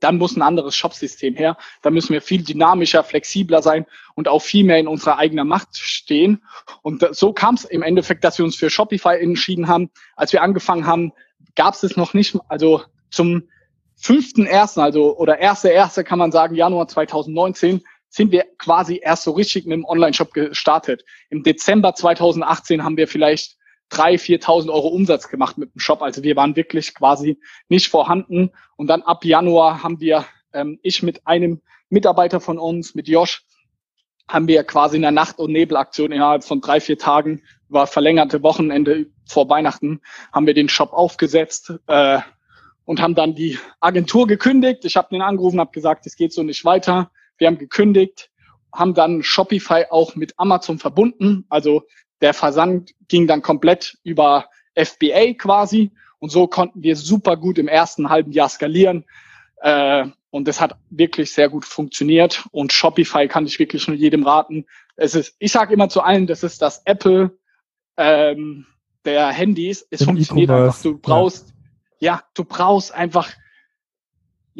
dann 0.00 0.16
muss 0.16 0.36
ein 0.36 0.42
anderes 0.42 0.74
Shopsystem 0.74 1.36
her. 1.36 1.56
Da 1.82 1.90
müssen 1.90 2.12
wir 2.12 2.22
viel 2.22 2.42
dynamischer, 2.42 3.04
flexibler 3.04 3.62
sein 3.62 3.86
und 4.14 4.28
auch 4.28 4.40
viel 4.40 4.64
mehr 4.64 4.78
in 4.78 4.88
unserer 4.88 5.18
eigenen 5.18 5.46
Macht 5.46 5.76
stehen. 5.76 6.42
Und 6.82 7.06
so 7.12 7.32
kam 7.32 7.54
es 7.54 7.64
im 7.64 7.82
Endeffekt, 7.82 8.24
dass 8.24 8.38
wir 8.38 8.44
uns 8.44 8.56
für 8.56 8.70
Shopify 8.70 9.16
entschieden 9.20 9.68
haben. 9.68 9.90
Als 10.16 10.32
wir 10.32 10.42
angefangen 10.42 10.86
haben, 10.86 11.12
gab 11.54 11.74
es 11.74 11.82
es 11.82 11.96
noch 11.96 12.14
nicht, 12.14 12.36
also 12.48 12.82
zum 13.10 13.48
fünften 13.96 14.46
ersten, 14.46 14.80
also 14.80 15.16
oder 15.18 15.38
erste 15.38 15.68
erste 15.68 16.04
kann 16.04 16.18
man 16.18 16.32
sagen, 16.32 16.54
Januar 16.54 16.88
2019, 16.88 17.82
sind 18.10 18.32
wir 18.32 18.44
quasi 18.58 19.00
erst 19.02 19.22
so 19.22 19.30
richtig 19.30 19.64
mit 19.64 19.76
dem 19.76 19.84
Online-Shop 19.84 20.34
gestartet. 20.34 21.04
Im 21.30 21.42
Dezember 21.44 21.94
2018 21.94 22.84
haben 22.84 22.96
wir 22.96 23.08
vielleicht 23.08 23.56
3.000, 23.92 24.42
4.000 24.42 24.72
Euro 24.72 24.88
Umsatz 24.88 25.28
gemacht 25.28 25.58
mit 25.58 25.74
dem 25.74 25.78
Shop. 25.78 26.02
Also 26.02 26.22
wir 26.22 26.36
waren 26.36 26.56
wirklich 26.56 26.94
quasi 26.94 27.38
nicht 27.68 27.88
vorhanden. 27.88 28.50
Und 28.76 28.88
dann 28.88 29.02
ab 29.02 29.24
Januar 29.24 29.82
haben 29.82 30.00
wir, 30.00 30.26
ähm, 30.52 30.78
ich 30.82 31.02
mit 31.02 31.26
einem 31.26 31.62
Mitarbeiter 31.88 32.40
von 32.40 32.58
uns, 32.58 32.94
mit 32.94 33.08
Josh, 33.08 33.44
haben 34.28 34.48
wir 34.48 34.62
quasi 34.64 34.96
in 34.96 35.02
der 35.02 35.10
Nacht- 35.10 35.38
und 35.38 35.52
Nebelaktion 35.52 36.12
innerhalb 36.12 36.44
von 36.44 36.60
drei, 36.60 36.80
vier 36.80 36.98
Tagen, 36.98 37.42
war 37.68 37.86
verlängerte 37.86 38.42
Wochenende 38.42 39.06
vor 39.24 39.48
Weihnachten, 39.48 40.00
haben 40.32 40.46
wir 40.46 40.54
den 40.54 40.68
Shop 40.68 40.92
aufgesetzt 40.92 41.72
äh, 41.86 42.20
und 42.84 43.00
haben 43.00 43.14
dann 43.14 43.34
die 43.34 43.58
Agentur 43.80 44.26
gekündigt. 44.26 44.84
Ich 44.84 44.96
habe 44.96 45.08
den 45.10 45.22
angerufen, 45.22 45.60
habe 45.60 45.72
gesagt, 45.72 46.06
es 46.06 46.16
geht 46.16 46.32
so 46.32 46.42
nicht 46.42 46.64
weiter. 46.64 47.10
Wir 47.40 47.48
haben 47.48 47.58
gekündigt, 47.58 48.30
haben 48.72 48.94
dann 48.94 49.22
Shopify 49.22 49.86
auch 49.90 50.14
mit 50.14 50.34
Amazon 50.38 50.78
verbunden. 50.78 51.44
Also 51.48 51.82
der 52.20 52.34
Versand 52.34 52.92
ging 53.08 53.26
dann 53.26 53.42
komplett 53.42 53.98
über 54.04 54.46
FBA 54.76 55.34
quasi 55.34 55.90
und 56.18 56.30
so 56.30 56.46
konnten 56.46 56.82
wir 56.82 56.96
super 56.96 57.36
gut 57.36 57.58
im 57.58 57.66
ersten 57.66 58.10
halben 58.10 58.30
Jahr 58.30 58.48
skalieren. 58.48 59.04
Äh, 59.56 60.06
und 60.30 60.46
das 60.46 60.60
hat 60.60 60.76
wirklich 60.90 61.32
sehr 61.32 61.48
gut 61.48 61.64
funktioniert. 61.64 62.44
Und 62.52 62.72
Shopify 62.72 63.26
kann 63.26 63.46
ich 63.46 63.58
wirklich 63.58 63.88
nur 63.88 63.96
jedem 63.96 64.24
raten. 64.24 64.66
Es 64.96 65.14
ist, 65.14 65.34
ich 65.38 65.50
sage 65.50 65.74
immer 65.74 65.88
zu 65.88 66.02
allen, 66.02 66.26
das 66.26 66.42
ist 66.44 66.62
das 66.62 66.82
Apple 66.84 67.36
ähm, 67.96 68.66
der 69.04 69.28
Handys. 69.28 69.86
Es 69.90 70.04
funktioniert 70.04 70.50
einfach. 70.50 70.80
Du 70.82 70.98
brauchst, 70.98 71.54
ja. 71.98 72.14
ja, 72.14 72.22
du 72.34 72.44
brauchst 72.44 72.92
einfach, 72.92 73.30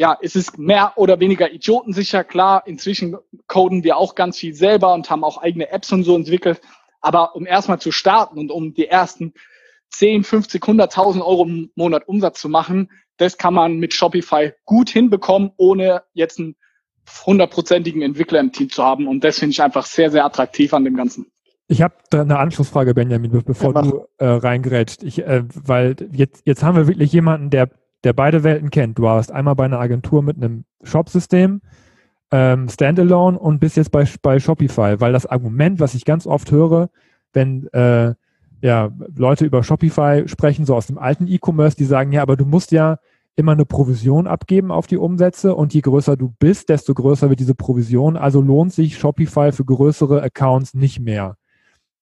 ja, 0.00 0.16
es 0.23 0.35
ist 0.35 0.59
mehr 0.59 0.95
oder 0.97 1.21
weniger 1.21 1.52
idiotensicher. 1.52 2.25
Klar, 2.25 2.62
inzwischen 2.64 3.19
coden 3.49 3.85
wir 3.85 3.99
auch 3.99 4.14
ganz 4.14 4.38
viel 4.38 4.54
selber 4.54 4.95
und 4.95 5.11
haben 5.11 5.25
auch 5.25 5.37
eigene 5.37 5.71
Apps 5.71 5.92
und 5.92 6.04
so 6.04 6.16
entwickelt. 6.16 6.62
Aber 7.02 7.37
um 7.37 7.47
erstmal 7.47 7.80
zu 7.80 7.92
starten 7.92 8.38
und 8.38 8.50
um 8.50 8.73
die 8.73 8.87
ersten 8.87 9.35
10, 9.90 10.25
50, 10.25 10.62
100.000 10.62 11.21
Euro 11.21 11.45
im 11.45 11.71
Monat 11.75 12.09
Umsatz 12.09 12.40
zu 12.40 12.49
machen, 12.49 12.90
das 13.19 13.37
kann 13.37 13.52
man 13.52 13.76
mit 13.76 13.92
Shopify 13.92 14.54
gut 14.64 14.88
hinbekommen, 14.88 15.50
ohne 15.59 16.02
jetzt 16.14 16.38
einen 16.38 16.57
hundertprozentigen 17.26 18.00
Entwickler 18.00 18.40
im 18.40 18.52
Team 18.52 18.71
zu 18.71 18.83
haben. 18.83 19.07
Und 19.07 19.23
das 19.23 19.38
finde 19.38 19.52
ich 19.52 19.61
einfach 19.61 19.85
sehr, 19.85 20.11
sehr 20.11 20.25
attraktiv 20.25 20.73
an 20.73 20.87
dem 20.87 20.97
Ganzen. 20.97 21.26
Ich 21.69 21.83
habe 21.83 21.97
da 22.09 22.23
eine 22.23 22.38
Anschlussfrage, 22.38 22.95
Benjamin, 22.95 23.42
bevor 23.45 23.75
ja, 23.75 23.83
du 23.83 24.07
äh, 24.16 24.25
reingerätscht. 24.25 25.02
Ich, 25.02 25.19
äh, 25.19 25.45
weil 25.54 25.97
jetzt, 26.11 26.47
jetzt 26.47 26.62
haben 26.62 26.78
wir 26.78 26.87
wirklich 26.87 27.12
jemanden, 27.12 27.50
der, 27.50 27.69
der 28.04 28.12
beide 28.12 28.45
Welten 28.45 28.71
kennt. 28.71 28.99
Du 28.99 29.02
warst 29.02 29.33
einmal 29.33 29.54
bei 29.54 29.64
einer 29.64 29.80
Agentur 29.80 30.23
mit 30.23 30.37
einem 30.37 30.64
Shop-System, 30.83 31.61
ähm, 32.33 32.69
Standalone 32.69 33.38
und 33.38 33.61
bist 33.61 33.76
jetzt 33.76 33.90
bei, 33.90 34.07
bei 34.23 34.38
Shopify, 34.38 35.00
weil 35.00 35.12
das 35.12 35.26
Argument, 35.26 35.80
was 35.80 35.95
ich 35.95 36.04
ganz 36.04 36.26
oft 36.26 36.50
höre, 36.50 36.90
wenn 37.33 37.66
äh, 37.69 38.14
ja, 38.62 38.90
Leute 39.16 39.45
über 39.45 39.62
Shopify 39.62 40.25
sprechen, 40.26 40.66
so 40.66 40.75
aus 40.75 40.87
dem 40.87 40.99
alten 40.99 41.26
E-Commerce, 41.26 41.76
die 41.76 41.85
sagen, 41.85 42.12
ja, 42.12 42.23
aber 42.23 42.37
du 42.37 42.45
musst 42.45 42.73
ja 42.73 42.99
immer 43.37 43.52
eine 43.52 43.64
Provision 43.64 44.26
abgeben 44.26 44.71
auf 44.71 44.87
die 44.87 44.99
Umsätze 44.99 45.54
und 45.54 45.73
je 45.73 45.80
größer 45.80 46.16
du 46.16 46.35
bist, 46.38 46.69
desto 46.69 46.92
größer 46.95 47.30
wird 47.30 47.40
diese 47.40 47.54
Provision. 47.54 48.16
Also 48.16 48.40
lohnt 48.40 48.73
sich 48.73 48.99
Shopify 48.99 49.52
für 49.52 49.64
größere 49.64 50.23
Accounts 50.23 50.75
nicht 50.75 51.00
mehr. 51.00 51.37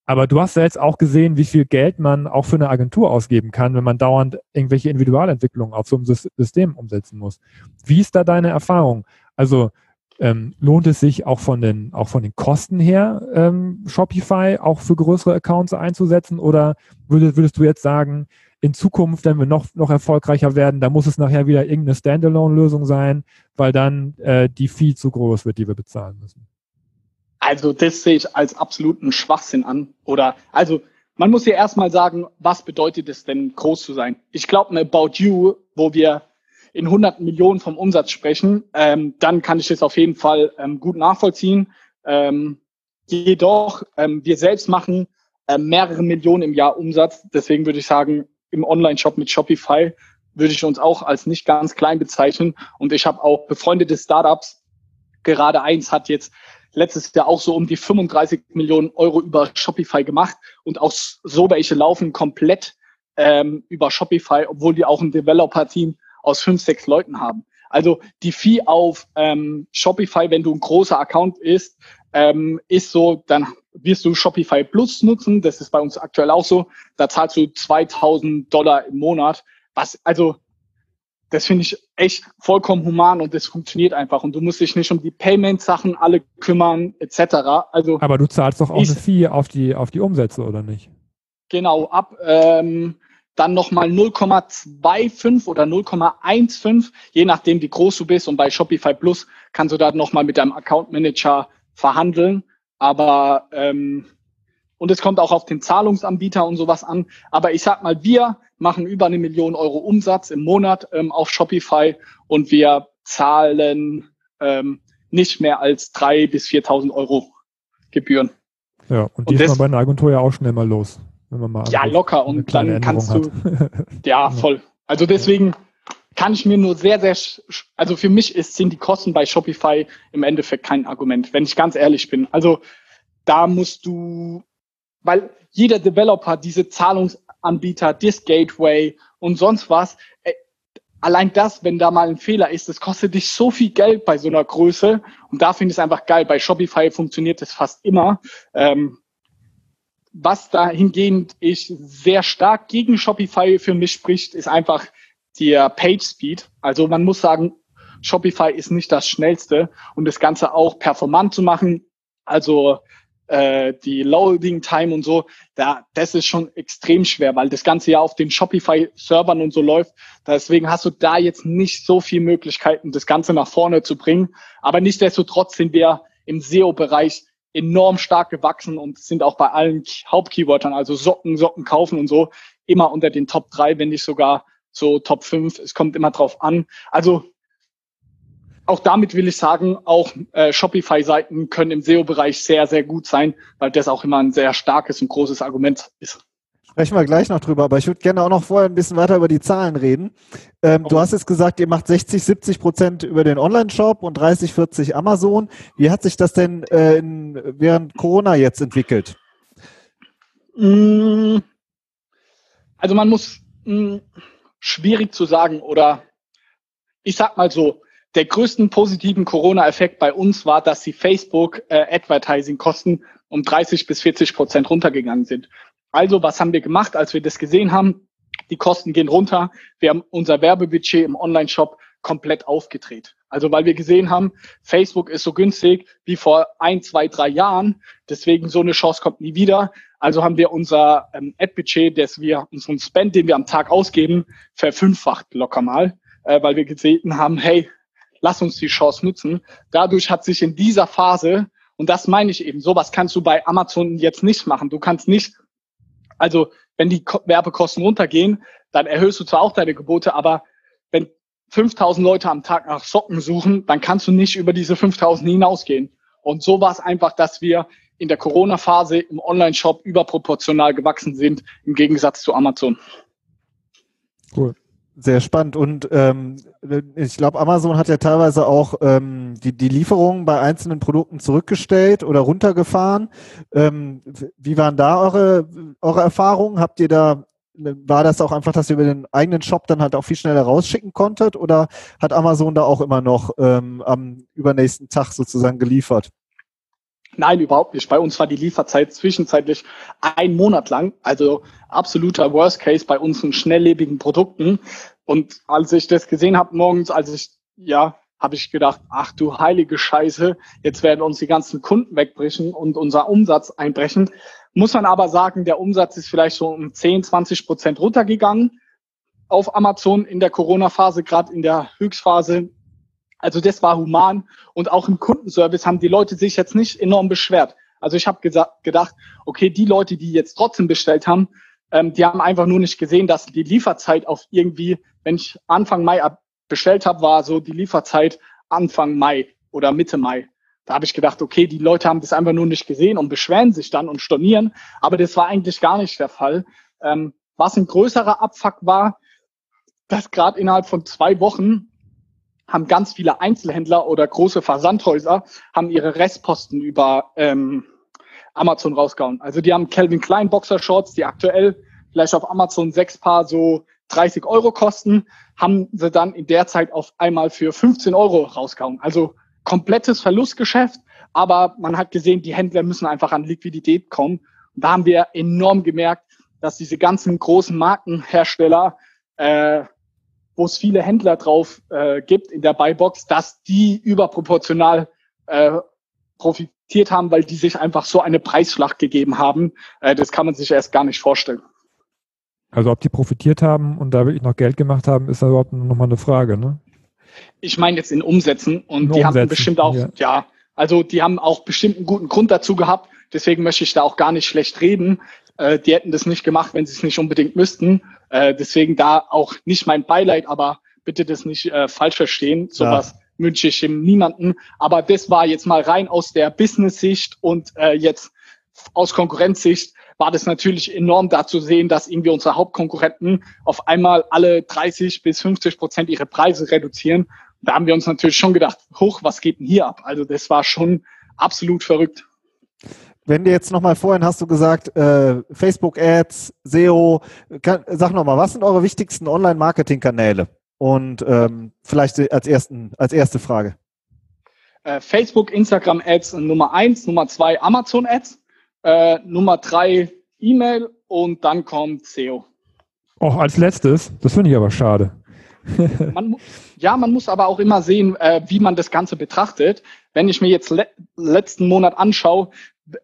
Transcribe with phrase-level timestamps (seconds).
[0.09, 3.11] Aber du hast ja jetzt auch gesehen, wie viel Geld man auch für eine Agentur
[3.11, 7.41] ausgeben kann, wenn man dauernd irgendwelche Individualentwicklungen auf so einem System umsetzen muss.
[7.85, 9.05] Wie ist da deine Erfahrung?
[9.37, 9.71] Also
[10.19, 14.81] ähm, lohnt es sich auch von den, auch von den Kosten her, ähm, Shopify auch
[14.81, 16.39] für größere Accounts einzusetzen?
[16.39, 18.29] Oder würdest, würdest du jetzt sagen,
[18.63, 22.87] in Zukunft, wenn wir noch, noch erfolgreicher werden, da muss es nachher wieder irgendeine Standalone-Lösung
[22.87, 23.25] sein,
[23.59, 26.47] weil dann äh, die Fee zu groß wird, die wir bezahlen müssen?
[27.49, 29.95] Also das sehe ich als absoluten Schwachsinn an.
[30.05, 30.83] Oder also
[31.17, 34.17] man muss ja erstmal sagen, was bedeutet es denn, groß zu sein?
[34.33, 36.25] Ich glaube, ein About You, wo wir
[36.75, 40.79] in hunderten Millionen vom Umsatz sprechen, ähm, dann kann ich das auf jeden Fall ähm,
[40.79, 41.73] gut nachvollziehen.
[42.05, 42.59] Ähm,
[43.07, 45.09] jedoch, ähm, wir selbst machen
[45.47, 47.27] äh, mehrere Millionen im Jahr Umsatz.
[47.33, 49.95] Deswegen würde ich sagen, im Online-Shop mit Shopify
[50.35, 52.55] würde ich uns auch als nicht ganz klein bezeichnen.
[52.79, 54.63] Und ich habe auch befreundete Startups.
[55.23, 56.31] Gerade eins hat jetzt
[56.75, 60.37] letztes Jahr auch so um die 35 Millionen Euro über Shopify gemacht.
[60.65, 62.75] Und auch so welche laufen komplett
[63.17, 67.45] ähm, über Shopify, obwohl die auch ein Developer-Team aus fünf, sechs Leuten haben.
[67.71, 71.79] Also die Fee auf ähm, Shopify, wenn du ein großer Account ist,
[72.13, 75.43] ähm, ist so, dann wirst du Shopify Plus nutzen.
[75.43, 76.69] Das ist bei uns aktuell auch so.
[76.97, 79.45] Da zahlst du 2000 Dollar im Monat.
[79.75, 80.37] Was, also,
[81.31, 84.23] das finde ich echt vollkommen human und das funktioniert einfach.
[84.23, 87.35] Und du musst dich nicht um die Payment-Sachen alle kümmern, etc.
[87.73, 90.91] Also, Aber du zahlst doch auch eine Fee auf die, auf die Umsätze, oder nicht?
[91.51, 92.97] Genau, ab ähm,
[93.35, 98.27] dann nochmal 0,25 oder 0,15, je nachdem, wie groß du bist.
[98.27, 102.43] Und bei Shopify Plus kannst du da nochmal mit deinem Account Manager verhandeln.
[102.79, 104.07] Aber ähm,
[104.79, 107.07] und es kommt auch auf den Zahlungsanbieter und sowas an.
[107.31, 111.31] Aber ich sag mal, wir machen über eine Million Euro Umsatz im Monat ähm, auf
[111.31, 114.81] Shopify und wir zahlen ähm,
[115.11, 117.33] nicht mehr als drei bis 4.000 Euro
[117.91, 118.31] Gebühren.
[118.89, 120.99] Ja, und die und ist man bei einer Agentur ja auch schnell mal los.
[121.31, 122.25] Wenn man mal ja, locker.
[122.27, 123.31] Und dann kannst du,
[124.05, 124.63] ja, voll.
[124.87, 125.55] Also deswegen
[126.15, 127.17] kann ich mir nur sehr, sehr,
[127.77, 131.55] also für mich ist, sind die Kosten bei Shopify im Endeffekt kein Argument, wenn ich
[131.55, 132.27] ganz ehrlich bin.
[132.33, 132.61] Also
[133.25, 134.43] da musst du,
[135.09, 140.35] weil jeder Developer diese Zahlungsanbieter, Disk Gateway und sonst was, äh,
[141.01, 144.19] allein das, wenn da mal ein Fehler ist, das kostet dich so viel Geld bei
[144.19, 145.01] so einer Größe.
[145.31, 146.27] Und da finde ich es einfach geil.
[146.27, 148.21] Bei Shopify funktioniert das fast immer.
[148.53, 148.99] Ähm,
[150.13, 154.85] was dahingehend ich sehr stark gegen Shopify für mich spricht, ist einfach
[155.41, 156.51] der Page Speed.
[156.61, 157.55] Also man muss sagen,
[158.03, 161.87] Shopify ist nicht das schnellste und das Ganze auch performant zu machen.
[162.27, 162.81] Also
[163.29, 167.93] äh, die Loading Time und so, da, das ist schon extrem schwer, weil das Ganze
[167.93, 169.93] ja auf den Shopify-Servern und so läuft.
[170.27, 174.35] Deswegen hast du da jetzt nicht so viel Möglichkeiten, das Ganze nach vorne zu bringen.
[174.61, 180.73] Aber nichtsdestotrotz sind wir im SEO-Bereich enorm stark gewachsen und sind auch bei allen Hauptkeywörtern,
[180.73, 182.31] also Socken, Socken kaufen und so,
[182.67, 185.59] immer unter den Top 3, wenn nicht sogar so Top 5.
[185.59, 186.67] Es kommt immer drauf an.
[186.91, 187.25] Also
[188.69, 193.35] auch damit will ich sagen, auch äh, Shopify-Seiten können im SEO-Bereich sehr, sehr gut sein,
[193.59, 196.21] weil das auch immer ein sehr starkes und großes Argument ist.
[196.63, 199.17] Sprechen wir gleich noch drüber, aber ich würde gerne auch noch vorher ein bisschen weiter
[199.17, 200.11] über die Zahlen reden.
[200.63, 200.91] Ähm, okay.
[200.91, 204.95] Du hast jetzt gesagt, ihr macht 60, 70 Prozent über den Online-Shop und 30, 40
[204.95, 205.49] Amazon.
[205.77, 209.17] Wie hat sich das denn äh, in, während Corona jetzt entwickelt?
[210.57, 211.39] Mm.
[212.77, 214.01] Also man muss mh, mm,
[214.61, 216.03] schwierig zu sagen oder
[217.03, 217.81] ich sag mal so,
[218.19, 224.35] der größten positiven Corona-Effekt bei uns war, dass die Facebook-Advertising-Kosten äh, um 30 bis 40
[224.35, 225.49] Prozent runtergegangen sind.
[225.93, 228.09] Also, was haben wir gemacht, als wir das gesehen haben?
[228.51, 229.53] Die Kosten gehen runter.
[229.79, 233.15] Wir haben unser Werbebudget im Online-Shop komplett aufgedreht.
[233.29, 237.81] Also, weil wir gesehen haben, Facebook ist so günstig wie vor ein, zwei, drei Jahren.
[238.09, 239.71] Deswegen so eine Chance kommt nie wieder.
[240.01, 244.27] Also haben wir unser ähm, Ad-Budget, das wir, unseren Spend, den wir am Tag ausgeben,
[244.55, 247.71] verfünffacht locker mal, äh, weil wir gesehen haben, hey,
[248.21, 249.41] lass uns die Chance nutzen.
[249.71, 253.47] Dadurch hat sich in dieser Phase, und das meine ich eben, sowas kannst du bei
[253.47, 254.71] Amazon jetzt nicht machen.
[254.71, 255.35] Du kannst nicht,
[256.19, 260.45] also wenn die Werbekosten runtergehen, dann erhöhst du zwar auch deine Gebote, aber
[260.91, 261.09] wenn
[261.51, 265.91] 5000 Leute am Tag nach Socken suchen, dann kannst du nicht über diese 5000 hinausgehen.
[266.23, 271.43] Und so war es einfach, dass wir in der Corona-Phase im Online-Shop überproportional gewachsen sind,
[271.65, 272.79] im Gegensatz zu Amazon.
[274.37, 274.55] Cool.
[275.01, 275.55] Sehr spannend.
[275.55, 276.35] Und ähm,
[276.97, 282.03] ich glaube, Amazon hat ja teilweise auch ähm, die, die Lieferungen bei einzelnen Produkten zurückgestellt
[282.03, 283.09] oder runtergefahren.
[283.53, 284.03] Ähm,
[284.37, 285.49] wie waren da eure,
[285.81, 286.59] eure Erfahrungen?
[286.59, 289.95] Habt ihr da, war das auch einfach, dass ihr über den eigenen Shop dann halt
[289.95, 291.37] auch viel schneller rausschicken konntet?
[291.37, 291.69] Oder
[292.03, 296.11] hat Amazon da auch immer noch ähm, am übernächsten Tag sozusagen geliefert?
[297.19, 297.89] Nein, überhaupt nicht.
[297.89, 299.65] Bei uns war die Lieferzeit zwischenzeitlich
[300.01, 304.61] ein Monat lang, also absoluter Worst Case bei unseren schnelllebigen Produkten.
[305.05, 309.37] Und als ich das gesehen habe morgens, als ich, ja, habe ich gedacht, ach du
[309.37, 314.11] heilige Scheiße, jetzt werden uns die ganzen Kunden wegbrechen und unser Umsatz einbrechen.
[314.55, 318.61] Muss man aber sagen, der Umsatz ist vielleicht so um 10, 20 Prozent runtergegangen
[319.27, 322.51] auf Amazon in der Corona-Phase, gerade in der Höchstphase
[323.19, 327.09] also das war human und auch im Kundenservice haben die Leute sich jetzt nicht enorm
[327.09, 327.57] beschwert.
[327.81, 328.95] Also ich habe gedacht,
[329.27, 331.29] okay, die Leute, die jetzt trotzdem bestellt haben,
[331.71, 335.85] ähm, die haben einfach nur nicht gesehen, dass die Lieferzeit auf irgendwie, wenn ich Anfang
[335.85, 336.03] Mai
[336.49, 340.29] bestellt habe, war so die Lieferzeit Anfang Mai oder Mitte Mai.
[340.65, 343.53] Da habe ich gedacht, okay, die Leute haben das einfach nur nicht gesehen und beschweren
[343.53, 344.55] sich dann und stornieren.
[344.81, 346.45] Aber das war eigentlich gar nicht der Fall.
[346.83, 348.99] Ähm, was ein größerer Abfuck war,
[349.89, 351.69] dass gerade innerhalb von zwei Wochen
[352.49, 357.65] haben ganz viele Einzelhändler oder große Versandhäuser haben ihre Restposten über ähm,
[358.35, 359.21] Amazon rausgehauen.
[359.21, 364.27] Also die haben Calvin Klein Boxershorts, die aktuell vielleicht auf Amazon sechs Paar so 30
[364.27, 365.07] Euro kosten,
[365.37, 368.79] haben sie dann in der Zeit auf einmal für 15 Euro rausgehauen.
[368.81, 370.81] Also komplettes Verlustgeschäft,
[371.15, 374.21] Aber man hat gesehen, die Händler müssen einfach an Liquidität kommen.
[374.55, 376.05] Und da haben wir enorm gemerkt,
[376.41, 378.77] dass diese ganzen großen Markenhersteller,
[379.17, 379.65] äh,
[380.39, 384.89] wo es viele Händler drauf äh, gibt in der Buybox, dass die überproportional
[385.27, 385.59] äh,
[386.17, 389.53] profitiert haben, weil die sich einfach so eine Preisschlacht gegeben haben.
[389.81, 391.43] Äh, das kann man sich erst gar nicht vorstellen.
[392.51, 395.53] Also ob die profitiert haben und da wirklich noch Geld gemacht haben, ist da überhaupt
[395.53, 396.61] nochmal eine Frage, ne?
[397.41, 399.89] Ich meine jetzt in Umsätzen und in die Umsätzen, haben bestimmt auch, ja.
[399.97, 402.89] ja, also die haben auch bestimmt einen guten Grund dazu gehabt.
[403.13, 405.01] Deswegen möchte ich da auch gar nicht schlecht reden.
[405.39, 407.83] Äh, die hätten das nicht gemacht, wenn sie es nicht unbedingt müssten.
[408.11, 412.49] Äh, deswegen da auch nicht mein Beileid, aber bitte das nicht äh, falsch verstehen.
[412.51, 413.25] Sowas ja.
[413.25, 414.35] wünsche ich ihm niemanden.
[414.59, 418.13] Aber das war jetzt mal rein aus der Business-Sicht und äh, jetzt
[418.75, 424.05] aus Konkurrenzsicht war das natürlich enorm da zu sehen, dass irgendwie unsere Hauptkonkurrenten auf einmal
[424.11, 427.09] alle 30 bis 50 Prozent ihre Preise reduzieren.
[427.43, 429.81] Da haben wir uns natürlich schon gedacht, hoch, was geht denn hier ab?
[429.85, 430.85] Also das war schon
[431.17, 432.05] absolut verrückt.
[433.09, 437.01] Wenn dir jetzt nochmal vorhin hast du gesagt, äh, Facebook-Ads, SEO,
[437.41, 440.29] kann, sag nochmal, was sind eure wichtigsten Online-Marketing-Kanäle?
[440.59, 443.57] Und ähm, vielleicht als, ersten, als erste Frage.
[444.63, 448.21] Äh, Facebook, Instagram Ads Nummer eins, Nummer zwei Amazon Ads,
[448.65, 452.27] äh, Nummer drei E-Mail und dann kommt SEO.
[453.01, 454.93] Auch als letztes, das finde ich aber schade.
[455.95, 456.17] man,
[456.59, 459.63] ja, man muss aber auch immer sehen, äh, wie man das Ganze betrachtet.
[459.95, 460.67] Wenn ich mir jetzt le
[460.97, 462.29] letzten Monat anschaue,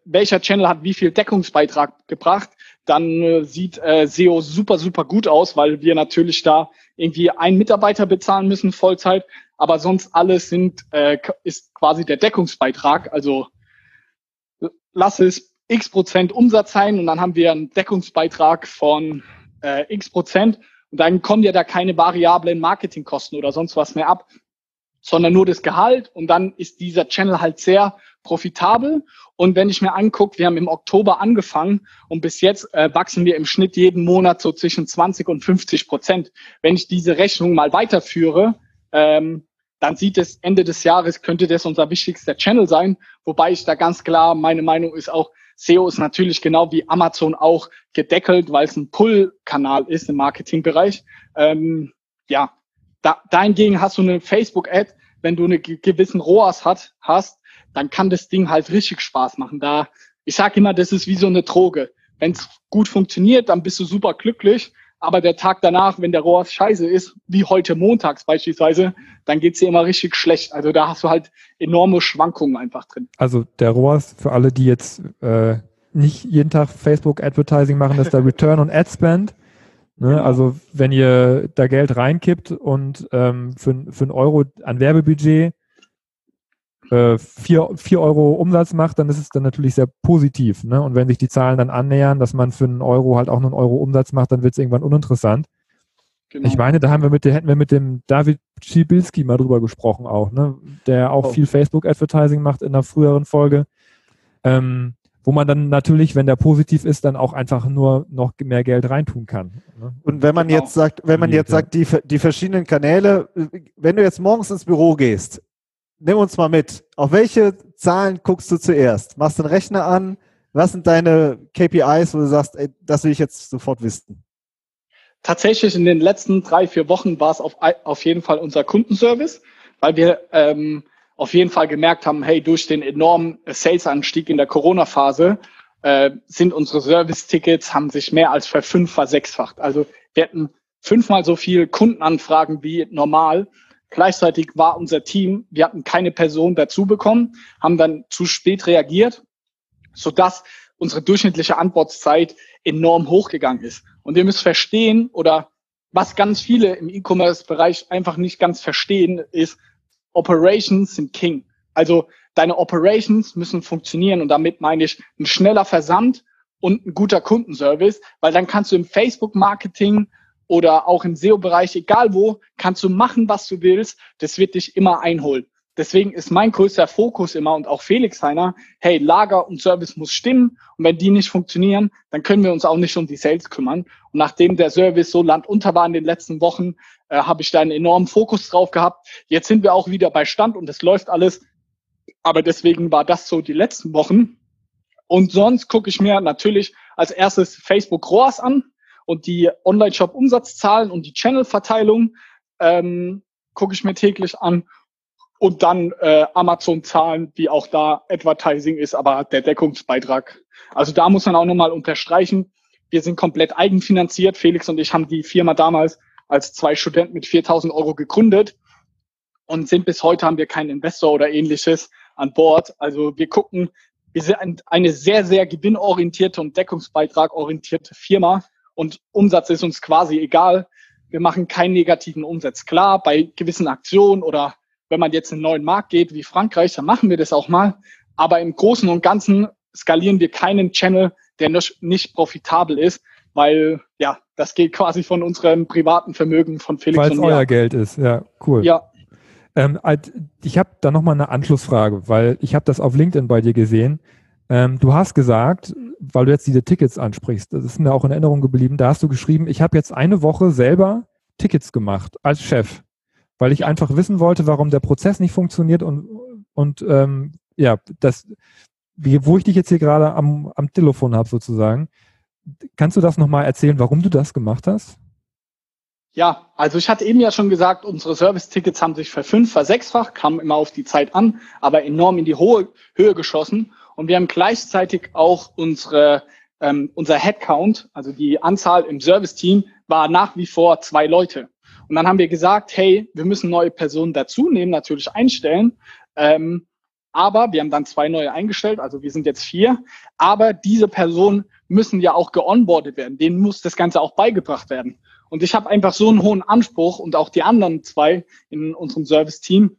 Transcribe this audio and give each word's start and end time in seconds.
welcher 0.03 0.41
Channel 0.41 0.67
hat 0.67 0.83
wie 0.83 0.93
viel 0.93 1.11
Deckungsbeitrag 1.11 2.07
gebracht, 2.07 2.49
dann 2.85 3.21
äh, 3.21 3.43
sieht 3.43 3.77
äh, 3.79 4.07
SEO 4.07 4.41
super, 4.41 4.77
super 4.77 5.05
gut 5.05 5.27
aus, 5.27 5.57
weil 5.57 5.81
wir 5.81 5.95
natürlich 5.95 6.41
da 6.43 6.69
irgendwie 6.95 7.31
einen 7.31 7.57
Mitarbeiter 7.57 8.05
bezahlen 8.05 8.47
müssen, 8.47 8.71
Vollzeit, 8.71 9.25
aber 9.57 9.79
sonst 9.79 10.13
alles 10.13 10.49
sind, 10.49 10.85
äh, 10.91 11.17
ist 11.43 11.73
quasi 11.73 12.05
der 12.05 12.17
Deckungsbeitrag. 12.17 13.11
Also 13.13 13.47
lass 14.93 15.19
es 15.19 15.53
x 15.67 15.89
Prozent 15.89 16.31
Umsatz 16.31 16.71
sein 16.71 16.99
und 16.99 17.05
dann 17.05 17.19
haben 17.19 17.35
wir 17.35 17.51
einen 17.51 17.69
Deckungsbeitrag 17.71 18.67
von 18.67 19.23
äh, 19.61 19.85
x 19.93 20.09
Prozent. 20.09 20.59
Und 20.91 20.99
dann 20.99 21.21
kommen 21.21 21.43
ja 21.43 21.51
da 21.51 21.63
keine 21.63 21.97
variablen 21.97 22.59
Marketingkosten 22.59 23.37
oder 23.37 23.51
sonst 23.51 23.75
was 23.75 23.95
mehr 23.95 24.07
ab, 24.07 24.29
sondern 25.01 25.33
nur 25.33 25.45
das 25.45 25.61
Gehalt. 25.61 26.11
Und 26.13 26.27
dann 26.27 26.53
ist 26.57 26.79
dieser 26.79 27.07
Channel 27.07 27.41
halt 27.41 27.59
sehr 27.59 27.97
profitabel. 28.25 29.05
Und 29.37 29.55
wenn 29.55 29.69
ich 29.69 29.81
mir 29.81 29.93
angucke, 29.93 30.37
wir 30.37 30.47
haben 30.47 30.57
im 30.57 30.67
Oktober 30.67 31.21
angefangen 31.21 31.87
und 32.09 32.19
bis 32.19 32.41
jetzt 32.41 32.73
äh, 32.73 32.93
wachsen 32.93 33.23
wir 33.23 33.37
im 33.37 33.45
Schnitt 33.45 33.77
jeden 33.77 34.03
Monat 34.03 34.41
so 34.41 34.51
zwischen 34.51 34.87
20 34.87 35.29
und 35.29 35.43
50 35.43 35.87
Prozent. 35.87 36.33
Wenn 36.61 36.75
ich 36.75 36.89
diese 36.89 37.17
Rechnung 37.17 37.53
mal 37.53 37.71
weiterführe, 37.71 38.55
ähm, 38.91 39.47
dann 39.79 39.95
sieht 39.95 40.17
es 40.17 40.37
Ende 40.41 40.63
des 40.63 40.83
Jahres, 40.83 41.21
könnte 41.21 41.47
das 41.47 41.65
unser 41.65 41.89
wichtigster 41.89 42.35
Channel 42.35 42.67
sein. 42.67 42.97
Wobei 43.23 43.51
ich 43.51 43.63
da 43.63 43.75
ganz 43.75 44.03
klar, 44.03 44.35
meine 44.35 44.61
Meinung 44.61 44.95
ist 44.95 45.09
auch, 45.09 45.31
SEO 45.55 45.87
ist 45.87 45.99
natürlich 45.99 46.41
genau 46.41 46.71
wie 46.71 46.87
Amazon 46.89 47.35
auch 47.35 47.69
gedeckelt, 47.93 48.51
weil 48.51 48.65
es 48.65 48.75
ein 48.75 48.89
Pull-Kanal 48.89 49.85
ist 49.87 50.09
im 50.09 50.17
Marketingbereich. 50.17 51.03
Ähm, 51.37 51.93
ja, 52.27 52.51
da, 53.01 53.21
dahingegen 53.29 53.79
hast 53.79 53.97
du 53.97 54.01
eine 54.01 54.19
Facebook-Ad, 54.19 54.91
wenn 55.21 55.35
du 55.35 55.45
eine 55.45 55.59
gewissen 55.59 56.21
ROAS 56.21 56.65
hat, 56.65 56.93
hast, 57.01 57.39
dann 57.75 57.89
kann 57.89 58.09
das 58.09 58.29
Ding 58.29 58.49
halt 58.49 58.71
richtig 58.71 59.01
Spaß 59.01 59.37
machen. 59.37 59.59
Da, 59.59 59.89
ich 60.23 60.35
sage 60.35 60.55
immer, 60.59 60.73
das 60.73 60.91
ist 60.91 61.07
wie 61.07 61.15
so 61.15 61.27
eine 61.27 61.43
Droge. 61.43 61.91
Wenn 62.17 62.31
es 62.31 62.49
gut 62.69 62.87
funktioniert, 62.87 63.49
dann 63.49 63.61
bist 63.61 63.79
du 63.79 63.85
super 63.85 64.13
glücklich. 64.13 64.73
Aber 64.99 65.21
der 65.21 65.35
Tag 65.35 65.59
danach, 65.61 65.99
wenn 65.99 66.13
der 66.13 66.21
ROAS 66.21 66.51
scheiße 66.51 66.87
ist, 66.87 67.15
wie 67.27 67.43
heute 67.43 67.75
montags 67.75 68.23
beispielsweise, 68.23 68.95
dann 69.25 69.39
geht's 69.39 69.59
dir 69.59 69.67
immer 69.67 69.83
richtig 69.83 70.15
schlecht. 70.15 70.53
Also 70.53 70.71
da 70.71 70.87
hast 70.87 71.03
du 71.03 71.09
halt 71.09 71.31
enorme 71.59 72.01
Schwankungen 72.01 72.55
einfach 72.55 72.85
drin. 72.85 73.09
Also 73.17 73.45
der 73.59 73.71
ROAS, 73.71 74.15
für 74.17 74.31
alle, 74.31 74.51
die 74.51 74.65
jetzt 74.65 75.01
äh, 75.21 75.57
nicht 75.93 76.23
jeden 76.23 76.49
Tag 76.49 76.69
Facebook 76.69 77.21
Advertising 77.21 77.77
machen, 77.77 77.99
ist 77.99 78.13
der 78.13 78.25
Return 78.25 78.59
on 78.59 78.71
Ad 78.71 78.89
Spend. 78.89 79.35
Ne? 79.97 80.09
Genau. 80.09 80.23
Also 80.23 80.55
wenn 80.71 80.93
ihr 80.93 81.49
da 81.53 81.67
Geld 81.67 81.97
reinkippt 81.97 82.51
und 82.51 83.07
ähm, 83.11 83.53
für, 83.57 83.85
für 83.91 84.05
einen 84.05 84.11
Euro 84.11 84.45
an 84.63 84.79
Werbebudget 84.79 85.53
äh, 86.91 87.17
vier, 87.17 87.69
vier 87.75 88.01
Euro 88.01 88.33
Umsatz 88.33 88.73
macht, 88.73 88.99
dann 88.99 89.09
ist 89.09 89.17
es 89.17 89.29
dann 89.29 89.43
natürlich 89.43 89.75
sehr 89.75 89.87
positiv. 90.01 90.63
Ne? 90.63 90.81
Und 90.81 90.95
wenn 90.95 91.07
sich 91.07 91.17
die 91.17 91.27
Zahlen 91.27 91.57
dann 91.57 91.69
annähern, 91.69 92.19
dass 92.19 92.33
man 92.33 92.51
für 92.51 92.65
einen 92.65 92.81
Euro 92.81 93.17
halt 93.17 93.29
auch 93.29 93.37
einen 93.37 93.53
Euro 93.53 93.75
Umsatz 93.75 94.13
macht, 94.13 94.31
dann 94.31 94.43
wird 94.43 94.53
es 94.53 94.57
irgendwann 94.57 94.83
uninteressant. 94.83 95.47
Genau. 96.29 96.47
Ich 96.47 96.57
meine, 96.57 96.79
da 96.79 96.89
haben 96.89 97.03
wir 97.03 97.09
mit, 97.09 97.25
hätten 97.25 97.47
wir 97.47 97.55
mit 97.55 97.71
dem 97.71 98.01
David 98.07 98.39
Schibilski 98.61 99.23
mal 99.23 99.37
drüber 99.37 99.61
gesprochen 99.61 100.05
auch, 100.05 100.31
ne? 100.31 100.55
der 100.85 101.11
auch 101.11 101.25
oh. 101.25 101.29
viel 101.29 101.45
Facebook-Advertising 101.45 102.41
macht 102.41 102.61
in 102.61 102.69
einer 102.69 102.83
früheren 102.83 103.25
Folge. 103.25 103.67
Ähm, 104.43 104.95
wo 105.25 105.31
man 105.31 105.47
dann 105.47 105.69
natürlich, 105.69 106.15
wenn 106.15 106.27
der 106.27 106.35
positiv 106.35 106.85
ist, 106.85 107.03
dann 107.03 107.15
auch 107.15 107.33
einfach 107.33 107.67
nur 107.67 108.05
noch 108.09 108.33
mehr 108.43 108.63
Geld 108.63 108.87
reintun 108.87 109.25
kann. 109.25 109.63
Ne? 109.79 109.95
Und 110.03 110.21
wenn 110.21 110.35
man 110.35 110.47
genau. 110.47 110.61
jetzt 110.61 110.75
sagt, 110.75 111.01
wenn 111.03 111.19
man 111.19 111.31
jetzt 111.31 111.49
sagt, 111.49 111.73
die, 111.73 111.87
die 112.03 112.19
verschiedenen 112.19 112.63
Kanäle, 112.63 113.29
wenn 113.75 113.95
du 113.95 114.03
jetzt 114.03 114.19
morgens 114.19 114.51
ins 114.51 114.65
Büro 114.65 114.95
gehst, 114.95 115.41
nimm 115.99 116.17
uns 116.17 116.37
mal 116.37 116.49
mit. 116.49 116.83
Auf 116.95 117.11
welche 117.11 117.55
Zahlen 117.75 118.19
guckst 118.23 118.51
du 118.51 118.57
zuerst? 118.57 119.17
Machst 119.17 119.39
den 119.39 119.45
Rechner 119.45 119.85
an? 119.85 120.17
Was 120.53 120.71
sind 120.71 120.87
deine 120.87 121.37
KPIs, 121.53 122.13
wo 122.13 122.19
du 122.19 122.27
sagst, 122.27 122.55
ey, 122.55 122.69
das 122.81 123.03
will 123.03 123.11
ich 123.11 123.19
jetzt 123.19 123.49
sofort 123.49 123.81
wissen? 123.81 124.23
Tatsächlich 125.21 125.75
in 125.75 125.85
den 125.85 125.99
letzten 125.99 126.43
drei, 126.43 126.67
vier 126.67 126.87
Wochen 126.87 127.19
war 127.19 127.31
es 127.31 127.41
auf, 127.41 127.55
auf 127.83 128.05
jeden 128.05 128.21
Fall 128.21 128.37
unser 128.37 128.63
Kundenservice, 128.63 129.41
weil 129.79 129.95
wir 129.95 130.21
ähm, 130.31 130.83
auf 131.17 131.33
jeden 131.33 131.49
Fall 131.49 131.67
gemerkt 131.67 132.05
haben, 132.05 132.23
hey, 132.23 132.41
durch 132.41 132.67
den 132.67 132.81
enormen 132.81 133.39
Sales-Anstieg 133.47 134.29
in 134.29 134.37
der 134.37 134.45
Corona-Phase 134.45 135.39
äh, 135.81 136.11
sind 136.27 136.53
unsere 136.53 136.81
Service-Tickets, 136.81 137.73
haben 137.73 137.89
sich 137.89 138.11
mehr 138.11 138.31
als 138.31 138.47
verfünf, 138.47 138.91
versechsfacht. 138.91 139.59
Also 139.59 139.85
wir 140.13 140.23
hatten 140.23 140.49
fünfmal 140.79 141.25
so 141.25 141.35
viel 141.35 141.67
Kundenanfragen 141.67 142.61
wie 142.63 142.87
normal 142.91 143.47
Gleichzeitig 143.89 144.49
war 144.55 144.77
unser 144.77 145.03
Team, 145.03 145.47
wir 145.51 145.65
hatten 145.65 145.83
keine 145.83 146.11
Person 146.11 146.55
dazu 146.55 146.85
bekommen, 146.85 147.33
haben 147.61 147.77
dann 147.77 148.05
zu 148.09 148.25
spät 148.25 148.67
reagiert, 148.67 149.23
sodass 149.93 150.43
unsere 150.77 151.01
durchschnittliche 151.01 151.57
Antwortzeit 151.57 152.35
enorm 152.63 153.09
hochgegangen 153.09 153.63
ist. 153.63 153.83
Und 154.03 154.17
ihr 154.17 154.25
müsst 154.25 154.41
verstehen, 154.41 155.09
oder 155.13 155.49
was 155.91 156.15
ganz 156.15 156.41
viele 156.41 156.75
im 156.75 156.89
E-Commerce-Bereich 156.89 157.89
einfach 157.89 158.17
nicht 158.17 158.39
ganz 158.39 158.59
verstehen, 158.59 159.23
ist, 159.31 159.57
Operations 160.11 160.95
sind 160.95 161.13
King. 161.13 161.45
Also 161.73 162.07
deine 162.33 162.57
Operations 162.57 163.35
müssen 163.35 163.61
funktionieren 163.61 164.21
und 164.21 164.27
damit 164.27 164.61
meine 164.61 164.83
ich 164.83 165.01
ein 165.19 165.25
schneller 165.25 165.65
Versand 165.65 166.23
und 166.59 166.85
ein 166.85 166.93
guter 166.93 167.21
Kundenservice, 167.21 168.01
weil 168.19 168.33
dann 168.33 168.47
kannst 168.47 168.71
du 168.71 168.75
im 168.75 168.85
Facebook-Marketing 168.85 170.07
oder 170.47 170.87
auch 170.87 171.05
im 171.05 171.15
SEO-Bereich, 171.15 171.75
egal 171.75 172.13
wo, 172.13 172.39
kannst 172.57 172.83
du 172.83 172.89
machen, 172.89 173.27
was 173.29 173.47
du 173.47 173.61
willst. 173.61 173.99
Das 174.19 174.37
wird 174.37 174.55
dich 174.55 174.75
immer 174.75 175.01
einholen. 175.01 175.45
Deswegen 175.77 176.13
ist 176.13 176.31
mein 176.31 176.51
größter 176.51 176.87
Fokus 176.87 177.35
immer 177.35 177.53
und 177.53 177.67
auch 177.67 177.81
Felix 177.81 178.19
seiner, 178.19 178.55
hey, 178.79 178.97
Lager 178.97 179.47
und 179.47 179.61
Service 179.61 179.97
muss 179.97 180.11
stimmen. 180.11 180.57
Und 180.77 180.85
wenn 180.85 180.97
die 180.97 181.09
nicht 181.09 181.29
funktionieren, 181.29 181.91
dann 182.11 182.23
können 182.23 182.43
wir 182.43 182.53
uns 182.53 182.63
auch 182.63 182.77
nicht 182.77 182.95
um 182.95 183.07
die 183.07 183.17
Sales 183.17 183.49
kümmern. 183.49 183.81
Und 183.81 184.19
nachdem 184.19 184.55
der 184.55 184.69
Service 184.69 185.11
so 185.11 185.21
landunter 185.21 185.75
war 185.75 185.85
in 185.85 185.91
den 185.91 186.05
letzten 186.05 186.39
Wochen, 186.39 186.75
äh, 187.09 187.17
habe 187.17 187.41
ich 187.41 187.51
da 187.51 187.59
einen 187.59 187.71
enormen 187.71 188.07
Fokus 188.07 188.47
drauf 188.47 188.71
gehabt. 188.71 189.05
Jetzt 189.27 189.47
sind 189.47 189.63
wir 189.63 189.73
auch 189.73 189.89
wieder 189.89 190.09
bei 190.11 190.23
Stand 190.23 190.55
und 190.55 190.69
es 190.69 190.81
läuft 190.81 191.09
alles. 191.09 191.41
Aber 192.23 192.41
deswegen 192.41 192.91
war 192.91 193.03
das 193.03 193.27
so 193.27 193.41
die 193.41 193.53
letzten 193.53 193.93
Wochen. 193.93 194.37
Und 195.07 195.31
sonst 195.31 195.67
gucke 195.67 195.89
ich 195.89 195.99
mir 195.99 196.21
natürlich 196.21 196.73
als 196.95 197.11
erstes 197.11 197.55
Facebook 197.55 198.09
ROAS 198.09 198.39
an 198.39 198.63
und 199.05 199.27
die 199.27 199.49
Online-Shop-Umsatzzahlen 199.63 200.91
und 200.91 201.05
die 201.05 201.13
Channel-Verteilung 201.13 202.15
ähm, 202.59 203.23
gucke 203.53 203.73
ich 203.73 203.83
mir 203.83 203.93
täglich 203.93 204.39
an. 204.39 204.67
und 205.39 205.63
dann 205.63 205.91
äh, 205.99 206.25
Amazon 206.33 206.83
zahlen, 206.83 207.31
wie 207.35 207.49
auch 207.49 207.67
da 207.67 208.03
Advertising 208.09 208.77
ist, 208.77 208.95
aber 208.95 209.25
der 209.25 209.41
Deckungsbeitrag. 209.41 210.41
Also 210.73 210.93
da 210.93 211.09
muss 211.09 211.25
man 211.25 211.35
auch 211.35 211.45
nochmal 211.45 211.71
unterstreichen, 211.71 212.51
wir 212.89 213.01
sind 213.01 213.17
komplett 213.17 213.57
eigenfinanziert. 213.57 214.37
Felix 214.37 214.69
und 214.69 214.79
ich 214.79 214.93
haben 214.93 215.07
die 215.07 215.23
Firma 215.23 215.53
damals 215.53 215.99
als 216.27 216.53
zwei 216.53 216.75
Studenten 216.75 217.13
mit 217.13 217.25
4000 217.25 217.73
Euro 217.73 217.93
gegründet 217.93 218.55
und 219.45 219.67
sind 219.67 219.85
bis 219.85 220.01
heute 220.03 220.25
haben 220.25 220.37
wir 220.37 220.47
keinen 220.47 220.69
Investor 220.69 221.11
oder 221.11 221.29
ähnliches 221.29 221.89
an 222.15 222.33
Bord. 222.33 222.73
Also 222.79 223.17
wir 223.17 223.27
gucken, 223.27 223.69
wir 224.13 224.21
sind 224.21 224.63
eine 224.67 224.91
sehr, 224.91 225.25
sehr 225.25 225.45
gewinnorientierte 225.45 226.39
und 226.39 226.55
deckungsbeitragorientierte 226.55 227.93
Firma 227.93 228.43
und 228.75 228.99
Umsatz 229.11 229.49
ist 229.49 229.63
uns 229.63 229.81
quasi 229.81 230.19
egal. 230.19 230.67
Wir 231.09 231.19
machen 231.19 231.47
keinen 231.47 231.73
negativen 231.73 232.23
Umsatz. 232.23 232.65
Klar, 232.65 233.01
bei 233.01 233.31
gewissen 233.35 233.67
Aktionen 233.67 234.21
oder 234.21 234.55
wenn 234.89 234.99
man 234.99 235.11
jetzt 235.11 235.31
in 235.31 235.37
einen 235.37 235.43
neuen 235.43 235.63
Markt 235.63 235.89
geht, 235.89 236.13
wie 236.13 236.23
Frankreich, 236.23 236.73
dann 236.73 236.85
machen 236.85 237.09
wir 237.09 237.17
das 237.17 237.33
auch 237.33 237.47
mal. 237.47 237.75
Aber 238.15 238.39
im 238.39 238.55
Großen 238.55 238.87
und 238.89 239.01
Ganzen 239.01 239.47
skalieren 239.75 240.19
wir 240.19 240.29
keinen 240.29 240.71
Channel, 240.71 241.13
der 241.39 241.49
nicht 241.49 242.13
profitabel 242.13 242.77
ist, 242.77 243.01
weil 243.33 243.81
ja, 243.97 244.19
das 244.35 244.53
geht 244.53 244.73
quasi 244.73 245.03
von 245.03 245.23
unserem 245.23 245.67
privaten 245.67 246.13
Vermögen 246.13 246.59
von 246.59 246.77
Felix 246.77 247.03
Weil 247.03 247.11
es 247.11 247.19
euer 247.19 247.45
Geld 247.45 247.73
ist, 247.73 247.97
ja, 247.97 248.23
cool. 248.45 248.65
Ja. 248.65 248.89
Ähm, 249.55 249.79
ich 250.43 250.57
habe 250.57 250.69
da 250.81 250.91
nochmal 250.91 251.15
eine 251.15 251.29
Anschlussfrage, 251.29 252.07
weil 252.07 252.37
ich 252.41 252.55
habe 252.55 252.65
das 252.65 252.79
auf 252.79 252.95
LinkedIn 252.95 253.27
bei 253.27 253.41
dir 253.41 253.53
gesehen. 253.53 253.99
Ähm, 254.49 254.79
du 254.79 254.93
hast 254.93 255.13
gesagt, 255.13 255.73
weil 255.99 256.25
du 256.25 256.31
jetzt 256.31 256.45
diese 256.45 256.63
Tickets 256.63 256.97
ansprichst, 256.97 257.53
das 257.53 257.65
ist 257.65 257.79
mir 257.79 257.93
auch 257.93 258.05
in 258.05 258.11
Erinnerung 258.11 258.41
geblieben, 258.41 258.77
da 258.77 258.89
hast 258.89 259.01
du 259.01 259.07
geschrieben, 259.07 259.47
ich 259.47 259.61
habe 259.61 259.77
jetzt 259.77 259.91
eine 259.91 260.21
Woche 260.21 260.51
selber 260.51 261.07
Tickets 261.37 261.71
gemacht 261.71 262.17
als 262.23 262.41
Chef, 262.41 262.83
weil 263.37 263.51
ich 263.51 263.65
einfach 263.65 263.95
wissen 263.95 264.19
wollte, 264.19 264.45
warum 264.47 264.69
der 264.69 264.79
Prozess 264.79 265.19
nicht 265.19 265.31
funktioniert 265.31 265.81
und, 265.81 266.07
und 266.53 266.85
ähm, 266.87 267.33
ja, 267.55 267.77
das, 267.99 268.27
wie, 268.95 269.25
wo 269.25 269.37
ich 269.37 269.43
dich 269.43 269.55
jetzt 269.55 269.69
hier 269.69 269.79
gerade 269.79 270.13
am, 270.13 270.51
am 270.55 270.71
Telefon 270.71 271.15
habe 271.15 271.27
sozusagen. 271.27 271.89
Kannst 272.75 272.95
du 272.95 273.01
das 273.01 273.17
nochmal 273.17 273.45
erzählen, 273.45 273.79
warum 273.79 274.01
du 274.01 274.09
das 274.09 274.33
gemacht 274.33 274.67
hast? 274.67 274.97
Ja, 276.13 276.49
also 276.55 276.77
ich 276.77 276.87
hatte 276.87 277.03
eben 277.03 277.19
ja 277.19 277.29
schon 277.29 277.49
gesagt, 277.49 277.83
unsere 277.83 278.15
Service-Tickets 278.15 278.81
haben 278.81 278.95
sich 278.95 279.09
verfünf, 279.09 279.51
versechsfacht, 279.51 280.15
kamen 280.15 280.39
immer 280.39 280.55
auf 280.55 280.71
die 280.71 280.85
Zeit 280.85 281.13
an, 281.13 281.41
aber 281.59 281.83
enorm 281.83 282.17
in 282.17 282.23
die 282.23 282.35
hohe 282.35 282.69
Höhe 282.93 283.13
geschossen. 283.15 283.73
Und 283.95 284.07
wir 284.07 284.15
haben 284.15 284.27
gleichzeitig 284.27 285.09
auch 285.13 285.51
unsere, 285.55 286.23
ähm, 286.59 286.91
unser 286.95 287.17
Headcount, 287.17 287.89
also 287.93 288.11
die 288.11 288.41
Anzahl 288.41 288.83
im 288.83 288.99
Service-Team, 288.99 289.65
war 289.87 290.07
nach 290.07 290.35
wie 290.35 290.45
vor 290.47 290.81
zwei 290.81 291.07
Leute. 291.07 291.49
Und 291.87 291.95
dann 291.95 292.07
haben 292.07 292.17
wir 292.17 292.27
gesagt, 292.27 292.75
hey, 292.75 293.09
wir 293.13 293.25
müssen 293.25 293.49
neue 293.49 293.71
Personen 293.71 294.13
dazu 294.13 294.49
nehmen, 294.49 294.71
natürlich 294.71 295.11
einstellen. 295.11 295.77
Ähm, 296.15 296.67
aber 297.11 297.53
wir 297.53 297.61
haben 297.61 297.69
dann 297.69 297.85
zwei 297.85 298.09
neue 298.09 298.33
eingestellt, 298.33 298.79
also 298.79 299.01
wir 299.01 299.11
sind 299.11 299.25
jetzt 299.25 299.43
vier. 299.43 299.77
Aber 300.17 300.51
diese 300.53 300.87
Personen 300.87 301.45
müssen 301.67 302.01
ja 302.01 302.13
auch 302.13 302.31
geonboardet 302.31 302.97
werden. 302.97 303.17
Denen 303.17 303.39
muss 303.39 303.61
das 303.61 303.75
Ganze 303.75 304.01
auch 304.01 304.15
beigebracht 304.15 304.69
werden. 304.69 304.99
Und 305.29 305.41
ich 305.41 305.55
habe 305.55 305.69
einfach 305.69 305.93
so 305.93 306.09
einen 306.09 306.21
hohen 306.21 306.41
Anspruch 306.41 306.99
und 306.99 307.15
auch 307.15 307.29
die 307.29 307.43
anderen 307.43 307.83
zwei 307.83 308.25
in 308.49 308.75
unserem 308.75 309.05
Service-Team 309.05 309.77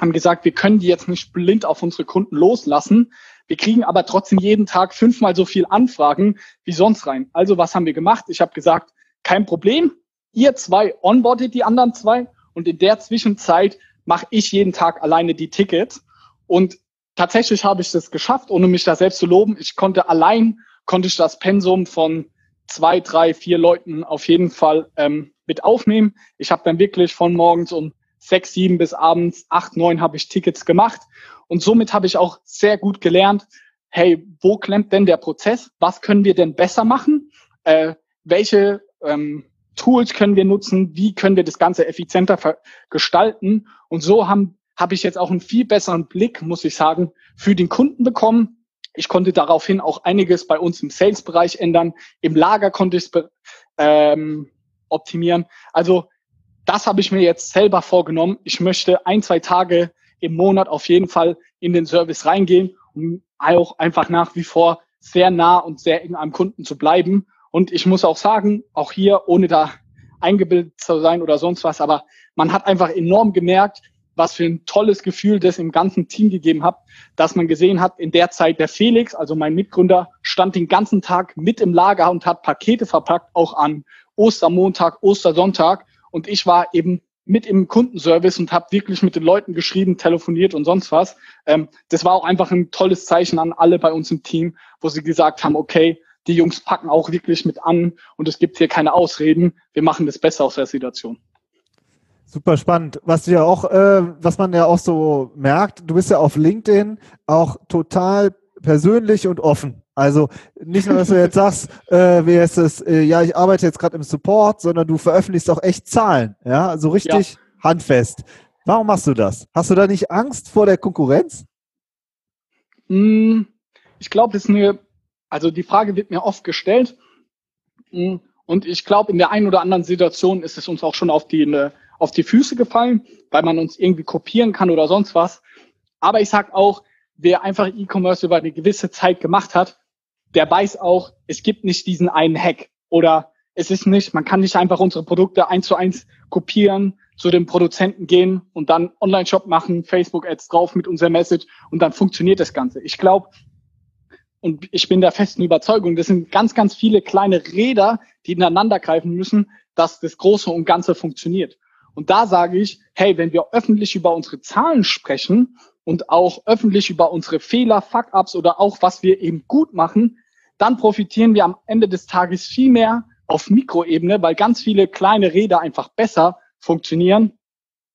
haben 0.00 0.12
gesagt, 0.12 0.44
wir 0.44 0.52
können 0.52 0.78
die 0.78 0.88
jetzt 0.88 1.08
nicht 1.08 1.32
blind 1.32 1.64
auf 1.64 1.82
unsere 1.82 2.04
Kunden 2.04 2.36
loslassen. 2.36 3.12
Wir 3.46 3.56
kriegen 3.56 3.84
aber 3.84 4.06
trotzdem 4.06 4.38
jeden 4.38 4.66
Tag 4.66 4.94
fünfmal 4.94 5.36
so 5.36 5.44
viel 5.44 5.66
Anfragen 5.68 6.38
wie 6.64 6.72
sonst 6.72 7.06
rein. 7.06 7.28
Also 7.32 7.58
was 7.58 7.74
haben 7.74 7.86
wir 7.86 7.92
gemacht? 7.92 8.24
Ich 8.28 8.40
habe 8.40 8.52
gesagt, 8.52 8.92
kein 9.22 9.46
Problem. 9.46 9.92
Ihr 10.32 10.54
zwei 10.54 10.94
onboardet 11.02 11.54
die 11.54 11.64
anderen 11.64 11.94
zwei 11.94 12.26
und 12.54 12.66
in 12.68 12.78
der 12.78 12.98
Zwischenzeit 12.98 13.78
mache 14.04 14.26
ich 14.30 14.52
jeden 14.52 14.72
Tag 14.72 15.02
alleine 15.02 15.34
die 15.34 15.50
Tickets 15.50 16.04
und 16.46 16.78
tatsächlich 17.14 17.64
habe 17.64 17.82
ich 17.82 17.90
das 17.92 18.10
geschafft, 18.10 18.50
ohne 18.50 18.68
mich 18.68 18.84
da 18.84 18.96
selbst 18.96 19.18
zu 19.18 19.26
loben. 19.26 19.56
Ich 19.58 19.76
konnte 19.76 20.08
allein, 20.08 20.58
konnte 20.84 21.08
ich 21.08 21.16
das 21.16 21.38
Pensum 21.38 21.86
von 21.86 22.30
zwei, 22.66 23.00
drei, 23.00 23.34
vier 23.34 23.58
Leuten 23.58 24.04
auf 24.04 24.28
jeden 24.28 24.50
Fall 24.50 24.90
ähm, 24.96 25.32
mit 25.46 25.64
aufnehmen. 25.64 26.14
Ich 26.38 26.50
habe 26.50 26.62
dann 26.64 26.78
wirklich 26.78 27.14
von 27.14 27.34
morgens 27.34 27.72
um 27.72 27.92
sechs, 28.24 28.52
sieben 28.52 28.78
bis 28.78 28.94
abends 28.94 29.46
acht, 29.50 29.76
neun 29.76 30.00
habe 30.00 30.16
ich 30.16 30.28
Tickets 30.28 30.64
gemacht. 30.64 31.00
Und 31.46 31.62
somit 31.62 31.92
habe 31.92 32.06
ich 32.06 32.16
auch 32.16 32.38
sehr 32.44 32.78
gut 32.78 33.00
gelernt, 33.00 33.46
hey, 33.90 34.26
wo 34.40 34.56
klemmt 34.56 34.92
denn 34.92 35.06
der 35.06 35.18
Prozess? 35.18 35.70
Was 35.78 36.00
können 36.00 36.24
wir 36.24 36.34
denn 36.34 36.54
besser 36.54 36.84
machen? 36.84 37.30
Äh, 37.64 37.94
welche 38.24 38.82
ähm, 39.02 39.44
Tools 39.76 40.14
können 40.14 40.36
wir 40.36 40.44
nutzen? 40.44 40.96
Wie 40.96 41.14
können 41.14 41.36
wir 41.36 41.44
das 41.44 41.58
Ganze 41.58 41.86
effizienter 41.86 42.58
gestalten? 42.90 43.68
Und 43.88 44.00
so 44.00 44.26
haben 44.26 44.58
habe 44.76 44.94
ich 44.94 45.02
jetzt 45.02 45.18
auch 45.18 45.30
einen 45.30 45.40
viel 45.40 45.64
besseren 45.64 46.08
Blick, 46.08 46.42
muss 46.42 46.64
ich 46.64 46.74
sagen, 46.74 47.12
für 47.36 47.54
den 47.54 47.68
Kunden 47.68 48.02
bekommen. 48.02 48.64
Ich 48.94 49.08
konnte 49.08 49.32
daraufhin 49.32 49.80
auch 49.80 50.04
einiges 50.04 50.46
bei 50.46 50.58
uns 50.58 50.82
im 50.82 50.90
Sales-Bereich 50.90 51.56
ändern. 51.56 51.94
Im 52.20 52.34
Lager 52.34 52.70
konnte 52.70 52.96
ich 52.96 53.04
es 53.04 53.24
ähm, 53.78 54.50
optimieren. 54.88 55.46
Also 55.72 56.08
das 56.64 56.86
habe 56.86 57.00
ich 57.00 57.12
mir 57.12 57.20
jetzt 57.20 57.52
selber 57.52 57.82
vorgenommen. 57.82 58.38
Ich 58.44 58.60
möchte 58.60 59.06
ein, 59.06 59.22
zwei 59.22 59.38
Tage 59.38 59.92
im 60.20 60.34
Monat 60.34 60.68
auf 60.68 60.88
jeden 60.88 61.08
Fall 61.08 61.36
in 61.60 61.72
den 61.72 61.86
Service 61.86 62.26
reingehen, 62.26 62.76
um 62.94 63.22
auch 63.38 63.78
einfach 63.78 64.08
nach 64.08 64.34
wie 64.34 64.44
vor 64.44 64.80
sehr 65.00 65.30
nah 65.30 65.58
und 65.58 65.80
sehr 65.80 66.02
eng 66.02 66.14
am 66.14 66.32
Kunden 66.32 66.64
zu 66.64 66.78
bleiben. 66.78 67.26
Und 67.50 67.72
ich 67.72 67.86
muss 67.86 68.04
auch 68.04 68.16
sagen, 68.16 68.64
auch 68.72 68.92
hier, 68.92 69.22
ohne 69.26 69.48
da 69.48 69.72
eingebildet 70.20 70.80
zu 70.80 71.00
sein 71.00 71.20
oder 71.20 71.38
sonst 71.38 71.64
was, 71.64 71.80
aber 71.80 72.04
man 72.34 72.52
hat 72.52 72.66
einfach 72.66 72.88
enorm 72.88 73.32
gemerkt, 73.32 73.82
was 74.16 74.34
für 74.34 74.44
ein 74.44 74.64
tolles 74.64 75.02
Gefühl 75.02 75.40
das 75.40 75.58
im 75.58 75.72
ganzen 75.72 76.08
Team 76.08 76.30
gegeben 76.30 76.62
hat, 76.62 76.78
dass 77.16 77.34
man 77.34 77.48
gesehen 77.48 77.80
hat, 77.80 77.98
in 77.98 78.10
der 78.10 78.30
Zeit 78.30 78.60
der 78.60 78.68
Felix, 78.68 79.14
also 79.14 79.34
mein 79.34 79.54
Mitgründer, 79.54 80.08
stand 80.22 80.54
den 80.54 80.68
ganzen 80.68 81.02
Tag 81.02 81.36
mit 81.36 81.60
im 81.60 81.74
Lager 81.74 82.10
und 82.10 82.24
hat 82.24 82.42
Pakete 82.42 82.86
verpackt, 82.86 83.30
auch 83.34 83.54
an 83.54 83.84
Ostermontag, 84.16 85.02
Ostersonntag. 85.02 85.84
Und 86.14 86.28
ich 86.28 86.46
war 86.46 86.68
eben 86.72 87.02
mit 87.24 87.44
im 87.44 87.66
Kundenservice 87.66 88.38
und 88.38 88.52
habe 88.52 88.66
wirklich 88.70 89.02
mit 89.02 89.16
den 89.16 89.24
Leuten 89.24 89.52
geschrieben, 89.52 89.98
telefoniert 89.98 90.54
und 90.54 90.64
sonst 90.64 90.92
was. 90.92 91.16
Ähm, 91.44 91.68
das 91.88 92.04
war 92.04 92.12
auch 92.12 92.22
einfach 92.22 92.52
ein 92.52 92.70
tolles 92.70 93.04
Zeichen 93.04 93.40
an 93.40 93.52
alle 93.52 93.80
bei 93.80 93.92
uns 93.92 94.12
im 94.12 94.22
Team, 94.22 94.56
wo 94.80 94.88
sie 94.88 95.02
gesagt 95.02 95.42
haben, 95.42 95.56
okay, 95.56 96.00
die 96.28 96.36
Jungs 96.36 96.60
packen 96.60 96.88
auch 96.88 97.10
wirklich 97.10 97.44
mit 97.44 97.64
an 97.64 97.94
und 98.16 98.28
es 98.28 98.38
gibt 98.38 98.58
hier 98.58 98.68
keine 98.68 98.92
Ausreden. 98.92 99.54
Wir 99.72 99.82
machen 99.82 100.06
das 100.06 100.20
besser 100.20 100.44
aus 100.44 100.54
der 100.54 100.66
Situation. 100.66 101.18
Super 102.26 102.56
spannend. 102.58 103.00
Was 103.02 103.26
ja 103.26 103.42
auch, 103.42 103.64
äh, 103.64 104.02
was 104.22 104.38
man 104.38 104.52
ja 104.52 104.66
auch 104.66 104.78
so 104.78 105.32
merkt, 105.34 105.82
du 105.90 105.94
bist 105.96 106.10
ja 106.10 106.18
auf 106.18 106.36
LinkedIn 106.36 107.00
auch 107.26 107.56
total 107.66 108.36
persönlich 108.62 109.26
und 109.26 109.40
offen. 109.40 109.82
Also 109.94 110.28
nicht 110.60 110.88
nur, 110.88 110.96
dass 110.96 111.08
du 111.08 111.18
jetzt 111.18 111.34
sagst, 111.34 111.68
äh, 111.86 112.26
wie 112.26 112.38
heißt 112.38 112.58
es, 112.58 112.80
äh, 112.80 113.02
ja, 113.02 113.22
ich 113.22 113.36
arbeite 113.36 113.66
jetzt 113.66 113.78
gerade 113.78 113.96
im 113.96 114.02
Support, 114.02 114.60
sondern 114.60 114.86
du 114.86 114.98
veröffentlichst 114.98 115.48
auch 115.50 115.62
echt 115.62 115.86
Zahlen, 115.86 116.34
ja, 116.44 116.76
so 116.78 116.90
richtig 116.90 117.34
ja. 117.34 117.38
handfest. 117.62 118.24
Warum 118.64 118.86
machst 118.86 119.06
du 119.06 119.14
das? 119.14 119.46
Hast 119.54 119.70
du 119.70 119.74
da 119.74 119.86
nicht 119.86 120.10
Angst 120.10 120.48
vor 120.48 120.66
der 120.66 120.78
Konkurrenz? 120.78 121.44
Hm, 122.88 123.46
ich 123.98 124.10
glaube, 124.10 124.36
es 124.36 124.44
ist 124.44 124.50
eine, 124.50 124.78
also 125.28 125.50
die 125.50 125.62
Frage 125.62 125.96
wird 125.96 126.10
mir 126.10 126.22
oft 126.22 126.44
gestellt. 126.44 126.96
Hm, 127.90 128.20
und 128.46 128.66
ich 128.66 128.84
glaube, 128.84 129.12
in 129.12 129.18
der 129.18 129.30
einen 129.30 129.46
oder 129.46 129.60
anderen 129.60 129.84
Situation 129.84 130.42
ist 130.42 130.58
es 130.58 130.66
uns 130.66 130.82
auch 130.82 130.94
schon 130.94 131.10
auf 131.10 131.28
die, 131.28 131.42
eine, 131.42 131.72
auf 131.98 132.10
die 132.10 132.22
Füße 132.24 132.56
gefallen, 132.56 133.06
weil 133.30 133.42
man 133.42 133.58
uns 133.58 133.78
irgendwie 133.78 134.02
kopieren 134.02 134.52
kann 134.52 134.70
oder 134.70 134.88
sonst 134.88 135.14
was. 135.14 135.42
Aber 136.00 136.20
ich 136.20 136.28
sag 136.28 136.52
auch, 136.52 136.82
wer 137.16 137.42
einfach 137.42 137.68
E-Commerce 137.68 138.26
über 138.26 138.36
eine 138.36 138.52
gewisse 138.52 138.90
Zeit 138.90 139.20
gemacht 139.20 139.54
hat, 139.54 139.78
der 140.34 140.50
weiß 140.50 140.80
auch, 140.80 141.12
es 141.26 141.42
gibt 141.42 141.64
nicht 141.64 141.86
diesen 141.86 142.08
einen 142.08 142.36
Hack 142.36 142.70
oder 142.88 143.32
es 143.54 143.70
ist 143.70 143.86
nicht, 143.86 144.14
man 144.14 144.24
kann 144.24 144.40
nicht 144.40 144.56
einfach 144.56 144.80
unsere 144.80 145.04
Produkte 145.04 145.48
eins 145.48 145.66
zu 145.66 145.76
eins 145.76 146.06
kopieren, 146.28 146.98
zu 147.16 147.30
dem 147.30 147.46
Produzenten 147.46 148.06
gehen 148.06 148.42
und 148.52 148.70
dann 148.70 148.90
Online-Shop 149.00 149.46
machen, 149.46 149.84
Facebook-Ads 149.84 150.48
drauf 150.48 150.74
mit 150.74 150.88
unserer 150.88 151.10
Message 151.10 151.46
und 151.70 151.80
dann 151.80 151.92
funktioniert 151.92 152.40
das 152.40 152.52
Ganze. 152.52 152.80
Ich 152.82 152.98
glaube, 152.98 153.28
und 154.40 154.68
ich 154.72 154.88
bin 154.88 155.00
der 155.00 155.12
festen 155.12 155.42
Überzeugung, 155.42 155.96
das 155.96 156.08
sind 156.08 156.30
ganz, 156.30 156.54
ganz 156.54 156.74
viele 156.74 157.00
kleine 157.00 157.42
Räder, 157.46 158.00
die 158.26 158.32
ineinander 158.32 158.80
greifen 158.80 159.12
müssen, 159.12 159.50
dass 159.74 160.00
das 160.00 160.18
Große 160.18 160.50
und 160.50 160.64
Ganze 160.64 160.94
funktioniert. 160.94 161.56
Und 161.94 162.10
da 162.10 162.26
sage 162.26 162.58
ich, 162.58 162.80
hey, 162.94 163.16
wenn 163.16 163.32
wir 163.32 163.46
öffentlich 163.52 163.94
über 163.94 164.14
unsere 164.14 164.40
Zahlen 164.40 164.84
sprechen 164.84 165.56
und 165.84 166.10
auch 166.10 166.42
öffentlich 166.46 166.90
über 166.90 167.12
unsere 167.12 167.40
Fehler, 167.40 167.80
Fuck-ups 167.80 168.34
oder 168.34 168.60
auch 168.60 168.82
was 168.82 169.02
wir 169.02 169.20
eben 169.22 169.44
gut 169.46 169.72
machen, 169.72 170.18
dann 170.58 170.76
profitieren 170.76 171.34
wir 171.34 171.44
am 171.44 171.56
Ende 171.66 171.88
des 171.88 172.06
Tages 172.06 172.46
viel 172.46 172.70
mehr 172.70 173.04
auf 173.26 173.50
Mikroebene, 173.50 174.20
weil 174.22 174.34
ganz 174.34 174.60
viele 174.60 174.86
kleine 174.86 175.32
Räder 175.32 175.60
einfach 175.60 175.88
besser 175.88 176.38
funktionieren, 176.58 177.38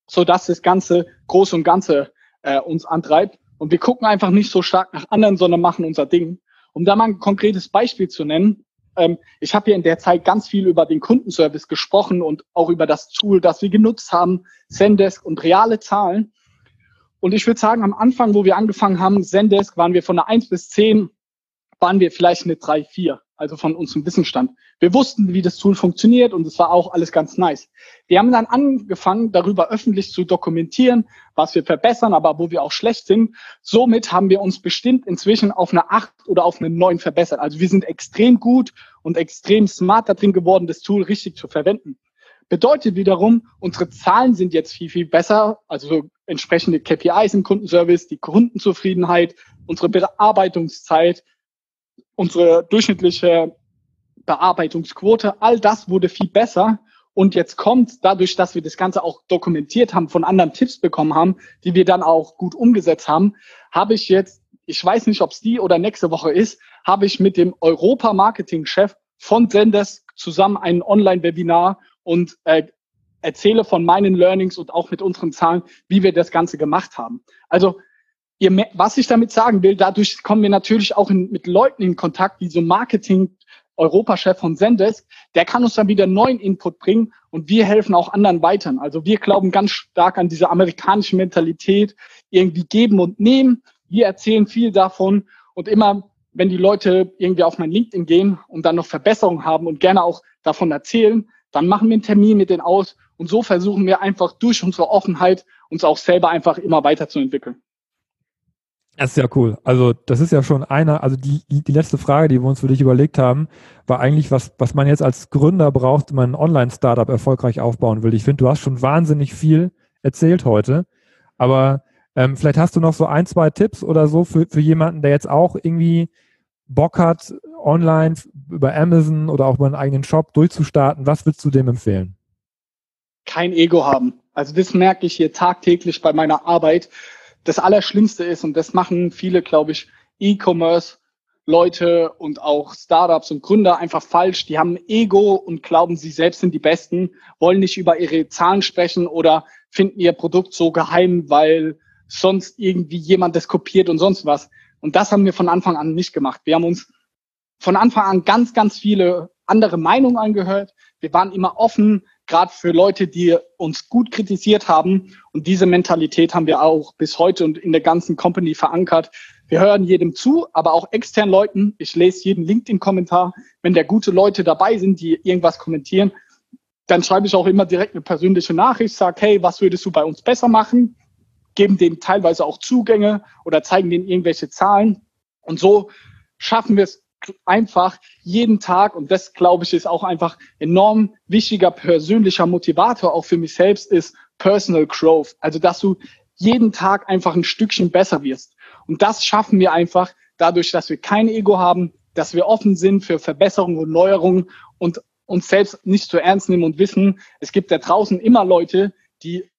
so 0.07 0.23
dass 0.23 0.47
das 0.47 0.61
Ganze 0.61 1.05
Groß 1.27 1.53
und 1.53 1.63
Ganze 1.63 2.11
äh, 2.41 2.59
uns 2.59 2.85
antreibt. 2.85 3.39
Und 3.57 3.71
wir 3.71 3.79
gucken 3.79 4.07
einfach 4.07 4.29
nicht 4.29 4.51
so 4.51 4.61
stark 4.61 4.93
nach 4.93 5.05
anderen, 5.09 5.37
sondern 5.37 5.61
machen 5.61 5.85
unser 5.85 6.05
Ding. 6.05 6.39
Um 6.73 6.85
da 6.85 6.95
mal 6.95 7.05
ein 7.05 7.19
konkretes 7.19 7.69
Beispiel 7.69 8.07
zu 8.07 8.25
nennen, 8.25 8.65
ähm, 8.95 9.17
ich 9.39 9.55
habe 9.55 9.65
hier 9.65 9.75
in 9.75 9.83
der 9.83 9.97
Zeit 9.97 10.25
ganz 10.25 10.47
viel 10.47 10.67
über 10.67 10.85
den 10.85 10.99
Kundenservice 10.99 11.67
gesprochen 11.67 12.21
und 12.21 12.43
auch 12.53 12.69
über 12.69 12.85
das 12.85 13.09
Tool, 13.09 13.41
das 13.41 13.61
wir 13.61 13.69
genutzt 13.69 14.11
haben, 14.11 14.45
Zendesk 14.69 15.25
und 15.25 15.43
reale 15.43 15.79
Zahlen. 15.79 16.33
Und 17.19 17.33
ich 17.33 17.47
würde 17.47 17.59
sagen, 17.59 17.83
am 17.83 17.93
Anfang, 17.93 18.33
wo 18.33 18.45
wir 18.45 18.55
angefangen 18.55 18.99
haben, 18.99 19.23
Zendesk, 19.23 19.77
waren 19.77 19.93
wir 19.93 20.03
von 20.03 20.19
einer 20.19 20.27
1 20.27 20.49
bis 20.49 20.69
10, 20.69 21.09
waren 21.79 21.99
wir 21.99 22.11
vielleicht 22.11 22.45
eine 22.45 22.57
3, 22.57 22.83
4 22.83 23.21
also 23.39 23.55
von 23.55 23.75
unserem 23.75 24.05
Wissensstand. 24.05 24.51
Wir 24.79 24.93
wussten, 24.93 25.33
wie 25.33 25.41
das 25.41 25.55
Tool 25.55 25.73
funktioniert 25.73 26.33
und 26.33 26.45
es 26.45 26.59
war 26.59 26.71
auch 26.71 26.93
alles 26.93 27.11
ganz 27.11 27.37
nice. 27.37 27.69
Wir 28.07 28.19
haben 28.19 28.31
dann 28.33 28.45
angefangen, 28.45 29.31
darüber 29.31 29.69
öffentlich 29.69 30.11
zu 30.11 30.25
dokumentieren, 30.25 31.07
was 31.35 31.55
wir 31.55 31.63
verbessern, 31.63 32.13
aber 32.13 32.37
wo 32.37 32.51
wir 32.51 32.61
auch 32.61 32.73
schlecht 32.73 33.07
sind. 33.07 33.35
Somit 33.61 34.11
haben 34.11 34.29
wir 34.29 34.41
uns 34.41 34.61
bestimmt 34.61 35.07
inzwischen 35.07 35.51
auf 35.51 35.71
eine 35.71 35.89
8 35.89 36.11
oder 36.27 36.43
auf 36.43 36.59
eine 36.59 36.69
9 36.69 36.99
verbessert. 36.99 37.39
Also 37.39 37.61
wir 37.61 37.69
sind 37.69 37.85
extrem 37.85 38.41
gut 38.41 38.73
und 39.03 39.15
extrem 39.15 39.67
smart 39.67 40.09
da 40.09 40.15
drin 40.15 40.33
geworden, 40.33 40.67
das 40.67 40.81
Tool 40.81 41.03
richtig 41.03 41.37
zu 41.37 41.47
verwenden. 41.47 41.97
Bedeutet 42.49 42.95
wiederum, 42.95 43.47
unsere 43.59 43.89
Zahlen 43.89 44.33
sind 44.33 44.53
jetzt 44.53 44.73
viel, 44.73 44.89
viel 44.89 45.05
besser, 45.05 45.59
also 45.67 46.09
entsprechende 46.25 46.81
KPIs 46.81 47.35
im 47.35 47.43
Kundenservice, 47.43 48.07
die 48.07 48.17
Kundenzufriedenheit, 48.17 49.35
unsere 49.65 49.87
Bearbeitungszeit, 49.87 51.23
unsere 52.19 52.65
durchschnittliche 52.69 53.55
Bearbeitungsquote, 54.25 55.41
all 55.41 55.57
das 55.57 55.87
wurde 55.87 56.09
viel 56.09 56.27
besser. 56.27 56.79
Und 57.13 57.33
jetzt 57.33 57.55
kommt 57.55 58.03
dadurch, 58.03 58.35
dass 58.35 58.55
wir 58.55 58.61
das 58.61 58.75
Ganze 58.75 59.05
auch 59.05 59.21
dokumentiert 59.29 59.93
haben, 59.93 60.09
von 60.09 60.25
anderen 60.25 60.51
Tipps 60.51 60.81
bekommen 60.81 61.15
haben, 61.15 61.37
die 61.63 61.75
wir 61.75 61.85
dann 61.85 62.03
auch 62.03 62.35
gut 62.35 62.55
umgesetzt 62.55 63.07
haben, 63.07 63.35
habe 63.71 63.93
ich 63.93 64.09
jetzt, 64.09 64.43
ich 64.65 64.83
weiß 64.83 65.07
nicht, 65.07 65.21
ob 65.21 65.31
es 65.31 65.39
die 65.39 65.61
oder 65.61 65.77
nächste 65.77 66.11
Woche 66.11 66.31
ist, 66.31 66.59
habe 66.85 67.05
ich 67.05 67.21
mit 67.21 67.37
dem 67.37 67.55
Europa-Marketing-Chef 67.61 68.95
von 69.17 69.49
Zendesk 69.49 70.03
zusammen 70.17 70.57
ein 70.57 70.83
Online-Webinar 70.83 71.79
und 72.03 72.37
äh, 72.43 72.63
erzähle 73.21 73.63
von 73.63 73.85
meinen 73.85 74.15
Learnings 74.15 74.57
und 74.57 74.73
auch 74.73 74.91
mit 74.91 75.01
unseren 75.01 75.31
Zahlen, 75.31 75.63
wie 75.87 76.03
wir 76.03 76.11
das 76.11 76.31
Ganze 76.31 76.57
gemacht 76.57 76.97
haben. 76.97 77.23
Also 77.47 77.79
ihr, 78.39 78.67
was 78.73 78.97
ich 78.97 79.07
damit 79.07 79.31
sagen 79.31 79.61
will, 79.61 79.75
dadurch 79.75 80.23
kommen 80.23 80.41
wir 80.41 80.49
natürlich 80.49 80.95
auch 80.95 81.09
in, 81.09 81.29
mit 81.29 81.45
Leuten 81.45 81.83
in 81.83 81.95
Kontakt, 81.95 82.39
wie 82.39 82.49
so 82.49 82.61
Marketing, 82.61 83.35
Europachef 83.75 84.37
von 84.37 84.57
Zendesk, 84.57 85.05
der 85.35 85.45
kann 85.45 85.63
uns 85.63 85.75
dann 85.75 85.87
wieder 85.87 86.05
neuen 86.05 86.39
Input 86.39 86.79
bringen 86.79 87.13
und 87.29 87.47
wir 87.47 87.65
helfen 87.65 87.95
auch 87.95 88.11
anderen 88.11 88.41
weitern. 88.41 88.77
Also 88.77 89.05
wir 89.05 89.17
glauben 89.17 89.51
ganz 89.51 89.71
stark 89.71 90.17
an 90.17 90.27
diese 90.27 90.49
amerikanische 90.49 91.15
Mentalität, 91.15 91.95
irgendwie 92.29 92.65
geben 92.65 92.99
und 92.99 93.19
nehmen. 93.19 93.63
Wir 93.87 94.05
erzählen 94.05 94.47
viel 94.47 94.71
davon 94.71 95.27
und 95.53 95.69
immer, 95.69 96.09
wenn 96.33 96.49
die 96.49 96.57
Leute 96.57 97.13
irgendwie 97.17 97.43
auf 97.43 97.57
mein 97.57 97.71
LinkedIn 97.71 98.05
gehen 98.05 98.39
und 98.49 98.65
dann 98.65 98.75
noch 98.75 98.85
Verbesserungen 98.85 99.45
haben 99.45 99.65
und 99.65 99.79
gerne 99.79 100.03
auch 100.03 100.21
davon 100.43 100.71
erzählen, 100.71 101.29
dann 101.51 101.67
machen 101.67 101.87
wir 101.87 101.93
einen 101.93 102.03
Termin 102.03 102.37
mit 102.37 102.49
denen 102.49 102.61
aus 102.61 102.97
und 103.15 103.29
so 103.29 103.43
versuchen 103.43 103.85
wir 103.85 104.01
einfach 104.01 104.33
durch 104.33 104.61
unsere 104.61 104.89
Offenheit 104.89 105.45
uns 105.69 105.83
auch 105.83 105.97
selber 105.97 106.29
einfach 106.29 106.57
immer 106.57 106.83
weiterzuentwickeln. 106.83 107.61
Das 108.99 109.11
ist 109.11 109.15
ja 109.15 109.29
cool. 109.35 109.57
Also 109.63 109.93
das 109.93 110.19
ist 110.19 110.33
ja 110.33 110.43
schon 110.43 110.61
einer, 110.65 111.03
also 111.03 111.15
die, 111.15 111.41
die 111.49 111.71
letzte 111.71 111.97
Frage, 111.97 112.27
die 112.27 112.41
wir 112.41 112.49
uns 112.49 112.59
für 112.59 112.67
dich 112.67 112.81
überlegt 112.81 113.17
haben, 113.17 113.47
war 113.87 114.01
eigentlich, 114.01 114.29
was, 114.29 114.51
was 114.57 114.73
man 114.73 114.87
jetzt 114.87 115.01
als 115.01 115.29
Gründer 115.29 115.71
braucht, 115.71 116.09
wenn 116.09 116.17
man 116.17 116.31
ein 116.31 116.35
Online-Startup 116.35 117.07
erfolgreich 117.07 117.61
aufbauen 117.61 118.03
will. 118.03 118.13
Ich 118.13 118.25
finde, 118.25 118.43
du 118.43 118.49
hast 118.49 118.59
schon 118.59 118.81
wahnsinnig 118.81 119.33
viel 119.33 119.71
erzählt 120.01 120.43
heute, 120.43 120.85
aber 121.37 121.83
ähm, 122.17 122.35
vielleicht 122.35 122.57
hast 122.57 122.75
du 122.75 122.81
noch 122.81 122.93
so 122.93 123.05
ein, 123.05 123.25
zwei 123.25 123.49
Tipps 123.51 123.85
oder 123.85 124.09
so 124.09 124.25
für, 124.25 124.45
für 124.49 124.59
jemanden, 124.59 125.01
der 125.01 125.11
jetzt 125.11 125.29
auch 125.29 125.55
irgendwie 125.55 126.09
Bock 126.67 126.99
hat, 126.99 127.33
online 127.63 128.15
über 128.49 128.75
Amazon 128.75 129.29
oder 129.29 129.45
auch 129.45 129.55
über 129.55 129.67
einen 129.67 129.75
eigenen 129.75 130.03
Shop 130.03 130.33
durchzustarten. 130.33 131.07
Was 131.07 131.25
würdest 131.25 131.45
du 131.45 131.49
dem 131.49 131.69
empfehlen? 131.69 132.17
Kein 133.25 133.53
Ego 133.53 133.85
haben. 133.85 134.19
Also 134.33 134.53
das 134.53 134.73
merke 134.73 135.05
ich 135.05 135.13
hier 135.13 135.31
tagtäglich 135.31 136.01
bei 136.01 136.11
meiner 136.11 136.45
Arbeit 136.45 136.89
das 137.49 137.57
Allerschlimmste 137.59 138.23
ist, 138.23 138.43
und 138.43 138.55
das 138.55 138.73
machen 138.73 139.09
viele, 139.09 139.41
glaube 139.41 139.71
ich, 139.71 139.87
E-Commerce, 140.19 140.97
Leute 141.47 142.11
und 142.13 142.39
auch 142.39 142.75
Startups 142.75 143.31
und 143.31 143.41
Gründer 143.41 143.79
einfach 143.79 144.03
falsch. 144.03 144.45
Die 144.45 144.59
haben 144.59 144.77
Ego 144.87 145.33
und 145.33 145.63
glauben, 145.63 145.97
sie 145.97 146.11
selbst 146.11 146.41
sind 146.41 146.53
die 146.53 146.59
Besten, 146.59 147.09
wollen 147.39 147.59
nicht 147.59 147.77
über 147.77 147.99
ihre 147.99 148.27
Zahlen 148.27 148.61
sprechen 148.61 149.07
oder 149.07 149.45
finden 149.71 149.99
ihr 149.99 150.11
Produkt 150.11 150.53
so 150.53 150.71
geheim, 150.71 151.27
weil 151.27 151.79
sonst 152.07 152.59
irgendwie 152.59 152.97
jemand 152.97 153.35
das 153.35 153.47
kopiert 153.47 153.89
und 153.89 153.97
sonst 153.97 154.27
was. 154.27 154.51
Und 154.79 154.95
das 154.95 155.11
haben 155.11 155.25
wir 155.25 155.33
von 155.33 155.49
Anfang 155.49 155.75
an 155.75 155.95
nicht 155.95 156.13
gemacht. 156.13 156.41
Wir 156.43 156.53
haben 156.53 156.65
uns 156.65 156.93
von 157.57 157.75
Anfang 157.75 158.03
an 158.03 158.25
ganz, 158.25 158.53
ganz 158.53 158.77
viele 158.77 159.31
andere 159.47 159.77
Meinungen 159.77 160.17
angehört. 160.17 160.75
Wir 160.99 161.11
waren 161.13 161.31
immer 161.31 161.57
offen, 161.57 162.05
gerade 162.29 162.53
für 162.53 162.71
Leute, 162.71 163.07
die 163.07 163.35
uns 163.57 163.89
gut 163.89 164.11
kritisiert 164.11 164.69
haben. 164.69 165.13
Und 165.33 165.47
diese 165.47 165.65
Mentalität 165.65 166.33
haben 166.33 166.47
wir 166.47 166.61
auch 166.61 166.93
bis 166.93 167.19
heute 167.19 167.43
und 167.43 167.57
in 167.57 167.73
der 167.73 167.81
ganzen 167.81 168.15
Company 168.15 168.55
verankert. 168.55 169.11
Wir 169.47 169.59
hören 169.59 169.83
jedem 169.83 170.15
zu, 170.15 170.47
aber 170.53 170.73
auch 170.73 170.87
externen 170.91 171.31
Leuten. 171.31 171.75
Ich 171.79 171.95
lese 171.95 172.23
jeden 172.23 172.45
LinkedIn-Kommentar. 172.45 173.33
Wenn 173.61 173.73
da 173.73 173.83
gute 173.83 174.11
Leute 174.11 174.45
dabei 174.45 174.77
sind, 174.77 175.01
die 175.01 175.19
irgendwas 175.23 175.59
kommentieren, 175.59 176.13
dann 176.87 177.03
schreibe 177.03 177.27
ich 177.27 177.35
auch 177.35 177.47
immer 177.47 177.65
direkt 177.65 177.95
eine 177.95 178.01
persönliche 178.01 178.53
Nachricht, 178.53 178.95
sage, 178.95 179.21
hey, 179.21 179.43
was 179.43 179.59
würdest 179.59 179.85
du 179.85 179.91
bei 179.91 180.03
uns 180.03 180.21
besser 180.21 180.47
machen? 180.47 180.95
Geben 181.55 181.77
denen 181.77 181.99
teilweise 181.99 182.45
auch 182.45 182.59
Zugänge 182.59 183.23
oder 183.43 183.63
zeigen 183.63 183.89
denen 183.89 184.07
irgendwelche 184.07 184.49
Zahlen. 184.49 185.01
Und 185.41 185.59
so 185.59 185.89
schaffen 186.37 186.77
wir 186.77 186.85
es 186.85 187.03
einfach 187.45 187.97
jeden 188.21 188.59
Tag, 188.59 188.95
und 188.95 189.11
das 189.11 189.33
glaube 189.33 189.63
ich 189.63 189.73
ist 189.73 189.87
auch 189.87 190.03
einfach 190.03 190.37
enorm 190.59 191.15
wichtiger 191.27 191.71
persönlicher 191.71 192.45
Motivator 192.45 193.13
auch 193.13 193.25
für 193.25 193.37
mich 193.37 193.55
selbst, 193.55 193.91
ist 193.91 194.15
Personal 194.37 194.87
Growth. 194.87 195.35
Also, 195.39 195.59
dass 195.59 195.79
du 195.79 195.97
jeden 196.35 196.71
Tag 196.71 197.09
einfach 197.09 197.35
ein 197.35 197.43
Stückchen 197.43 197.91
besser 197.91 198.23
wirst. 198.23 198.55
Und 198.87 199.01
das 199.01 199.23
schaffen 199.23 199.59
wir 199.59 199.73
einfach 199.73 200.13
dadurch, 200.37 200.71
dass 200.71 200.89
wir 200.89 200.97
kein 200.97 201.27
Ego 201.27 201.59
haben, 201.59 201.93
dass 202.13 202.33
wir 202.33 202.47
offen 202.47 202.75
sind 202.75 203.05
für 203.05 203.19
Verbesserungen 203.19 203.77
und 203.77 203.91
Neuerungen 203.91 204.49
und 204.77 205.01
uns 205.25 205.47
selbst 205.47 205.85
nicht 205.85 206.09
zu 206.09 206.17
ernst 206.17 206.49
nehmen 206.49 206.63
und 206.63 206.79
wissen, 206.79 207.19
es 207.39 207.51
gibt 207.51 207.69
da 207.71 207.77
draußen 207.77 208.19
immer 208.19 208.43
Leute, 208.45 208.93
die 209.21 209.49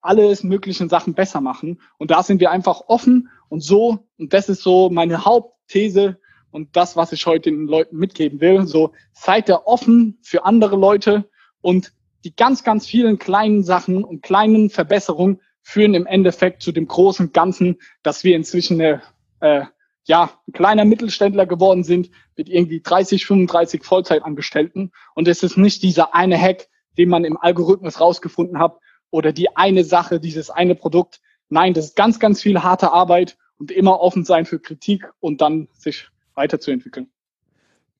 alles 0.00 0.44
möglichen 0.44 0.88
Sachen 0.88 1.14
besser 1.14 1.40
machen. 1.40 1.82
Und 1.98 2.10
da 2.10 2.22
sind 2.22 2.40
wir 2.40 2.50
einfach 2.50 2.82
offen 2.86 3.28
und 3.48 3.62
so, 3.62 4.06
und 4.18 4.32
das 4.32 4.48
ist 4.48 4.62
so 4.62 4.88
meine 4.88 5.24
Hauptthese, 5.24 6.18
und 6.50 6.76
das, 6.76 6.96
was 6.96 7.12
ich 7.12 7.26
heute 7.26 7.50
den 7.50 7.66
Leuten 7.66 7.96
mitgeben 7.96 8.40
will. 8.40 8.66
So 8.66 8.92
seid 9.12 9.48
ihr 9.48 9.66
offen 9.66 10.18
für 10.22 10.44
andere 10.44 10.76
Leute 10.76 11.28
und 11.60 11.92
die 12.24 12.34
ganz, 12.34 12.64
ganz 12.64 12.86
vielen 12.86 13.18
kleinen 13.18 13.62
Sachen 13.62 14.04
und 14.04 14.22
kleinen 14.22 14.70
Verbesserungen 14.70 15.40
führen 15.62 15.94
im 15.94 16.06
Endeffekt 16.06 16.62
zu 16.62 16.72
dem 16.72 16.86
großen 16.86 17.32
Ganzen, 17.32 17.78
dass 18.02 18.24
wir 18.24 18.36
inzwischen 18.36 18.80
eine, 18.80 19.02
äh, 19.40 19.64
ja, 20.04 20.30
ein 20.48 20.52
kleiner 20.52 20.84
Mittelständler 20.84 21.46
geworden 21.46 21.84
sind 21.84 22.10
mit 22.36 22.48
irgendwie 22.48 22.80
30, 22.80 23.26
35 23.26 23.84
Vollzeitangestellten. 23.84 24.92
Und 25.14 25.28
es 25.28 25.42
ist 25.42 25.56
nicht 25.56 25.82
dieser 25.82 26.14
eine 26.14 26.38
Hack, 26.38 26.68
den 26.98 27.08
man 27.08 27.24
im 27.24 27.36
Algorithmus 27.36 28.00
rausgefunden 28.00 28.58
hat 28.58 28.78
oder 29.10 29.32
die 29.32 29.56
eine 29.56 29.84
Sache, 29.84 30.20
dieses 30.20 30.50
eine 30.50 30.74
Produkt. 30.74 31.20
Nein, 31.48 31.74
das 31.74 31.86
ist 31.86 31.96
ganz, 31.96 32.18
ganz 32.18 32.42
viel 32.42 32.62
harte 32.62 32.92
Arbeit 32.92 33.36
und 33.58 33.70
immer 33.70 34.00
offen 34.00 34.24
sein 34.24 34.46
für 34.46 34.58
Kritik 34.58 35.08
und 35.20 35.40
dann 35.40 35.68
sich 35.74 36.08
weiterzuentwickeln. 36.40 37.08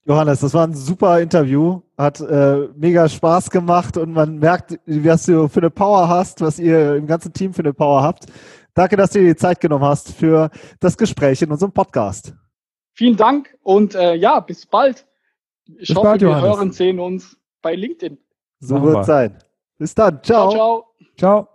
Johannes, 0.07 0.41
das 0.41 0.55
war 0.55 0.67
ein 0.67 0.75
super 0.75 1.21
Interview, 1.21 1.83
hat 1.97 2.21
äh, 2.21 2.69
mega 2.75 3.09
Spaß 3.09 3.51
gemacht 3.51 3.99
und 3.99 4.13
man 4.13 4.39
merkt, 4.39 4.81
was 4.87 5.27
du 5.27 5.47
für 5.49 5.61
eine 5.61 5.71
Power 5.71 6.09
hast, 6.09 6.41
was 6.41 6.59
ihr 6.59 6.97
im 6.97 7.07
ganzen 7.07 7.33
Team 7.35 7.53
für 7.53 7.61
eine 7.61 7.75
Power 7.75 8.03
habt. 8.03 8.25
Danke, 8.75 8.97
dass 8.97 9.11
du 9.11 9.19
dir 9.21 9.35
die 9.35 9.37
Zeit 9.37 9.61
genommen 9.61 9.85
hast 9.85 10.13
für 10.13 10.51
das 10.81 10.97
Gespräch 10.97 11.43
in 11.43 11.53
unserem 11.53 11.73
Podcast. 11.73 12.35
Vielen 12.95 13.17
Dank 13.17 13.57
und 13.63 13.95
äh, 13.95 14.15
ja, 14.15 14.41
bis 14.41 14.67
bald. 14.67 15.07
Ich 15.67 15.89
bis 15.89 15.97
hoffe, 15.97 16.09
bald, 16.09 16.21
wir 16.23 16.29
Johannes. 16.29 16.57
hören, 16.57 16.73
sehen 16.73 16.99
uns 16.99 17.37
bei 17.61 17.75
LinkedIn. 17.75 18.19
So 18.61 18.83
wird 18.83 19.01
es 19.01 19.07
sein. 19.07 19.39
Bis 19.79 19.95
dann. 19.95 20.23
Ciao. 20.23 20.51
Ciao, 20.51 20.85
ciao. 21.17 21.45
ciao. 21.45 21.50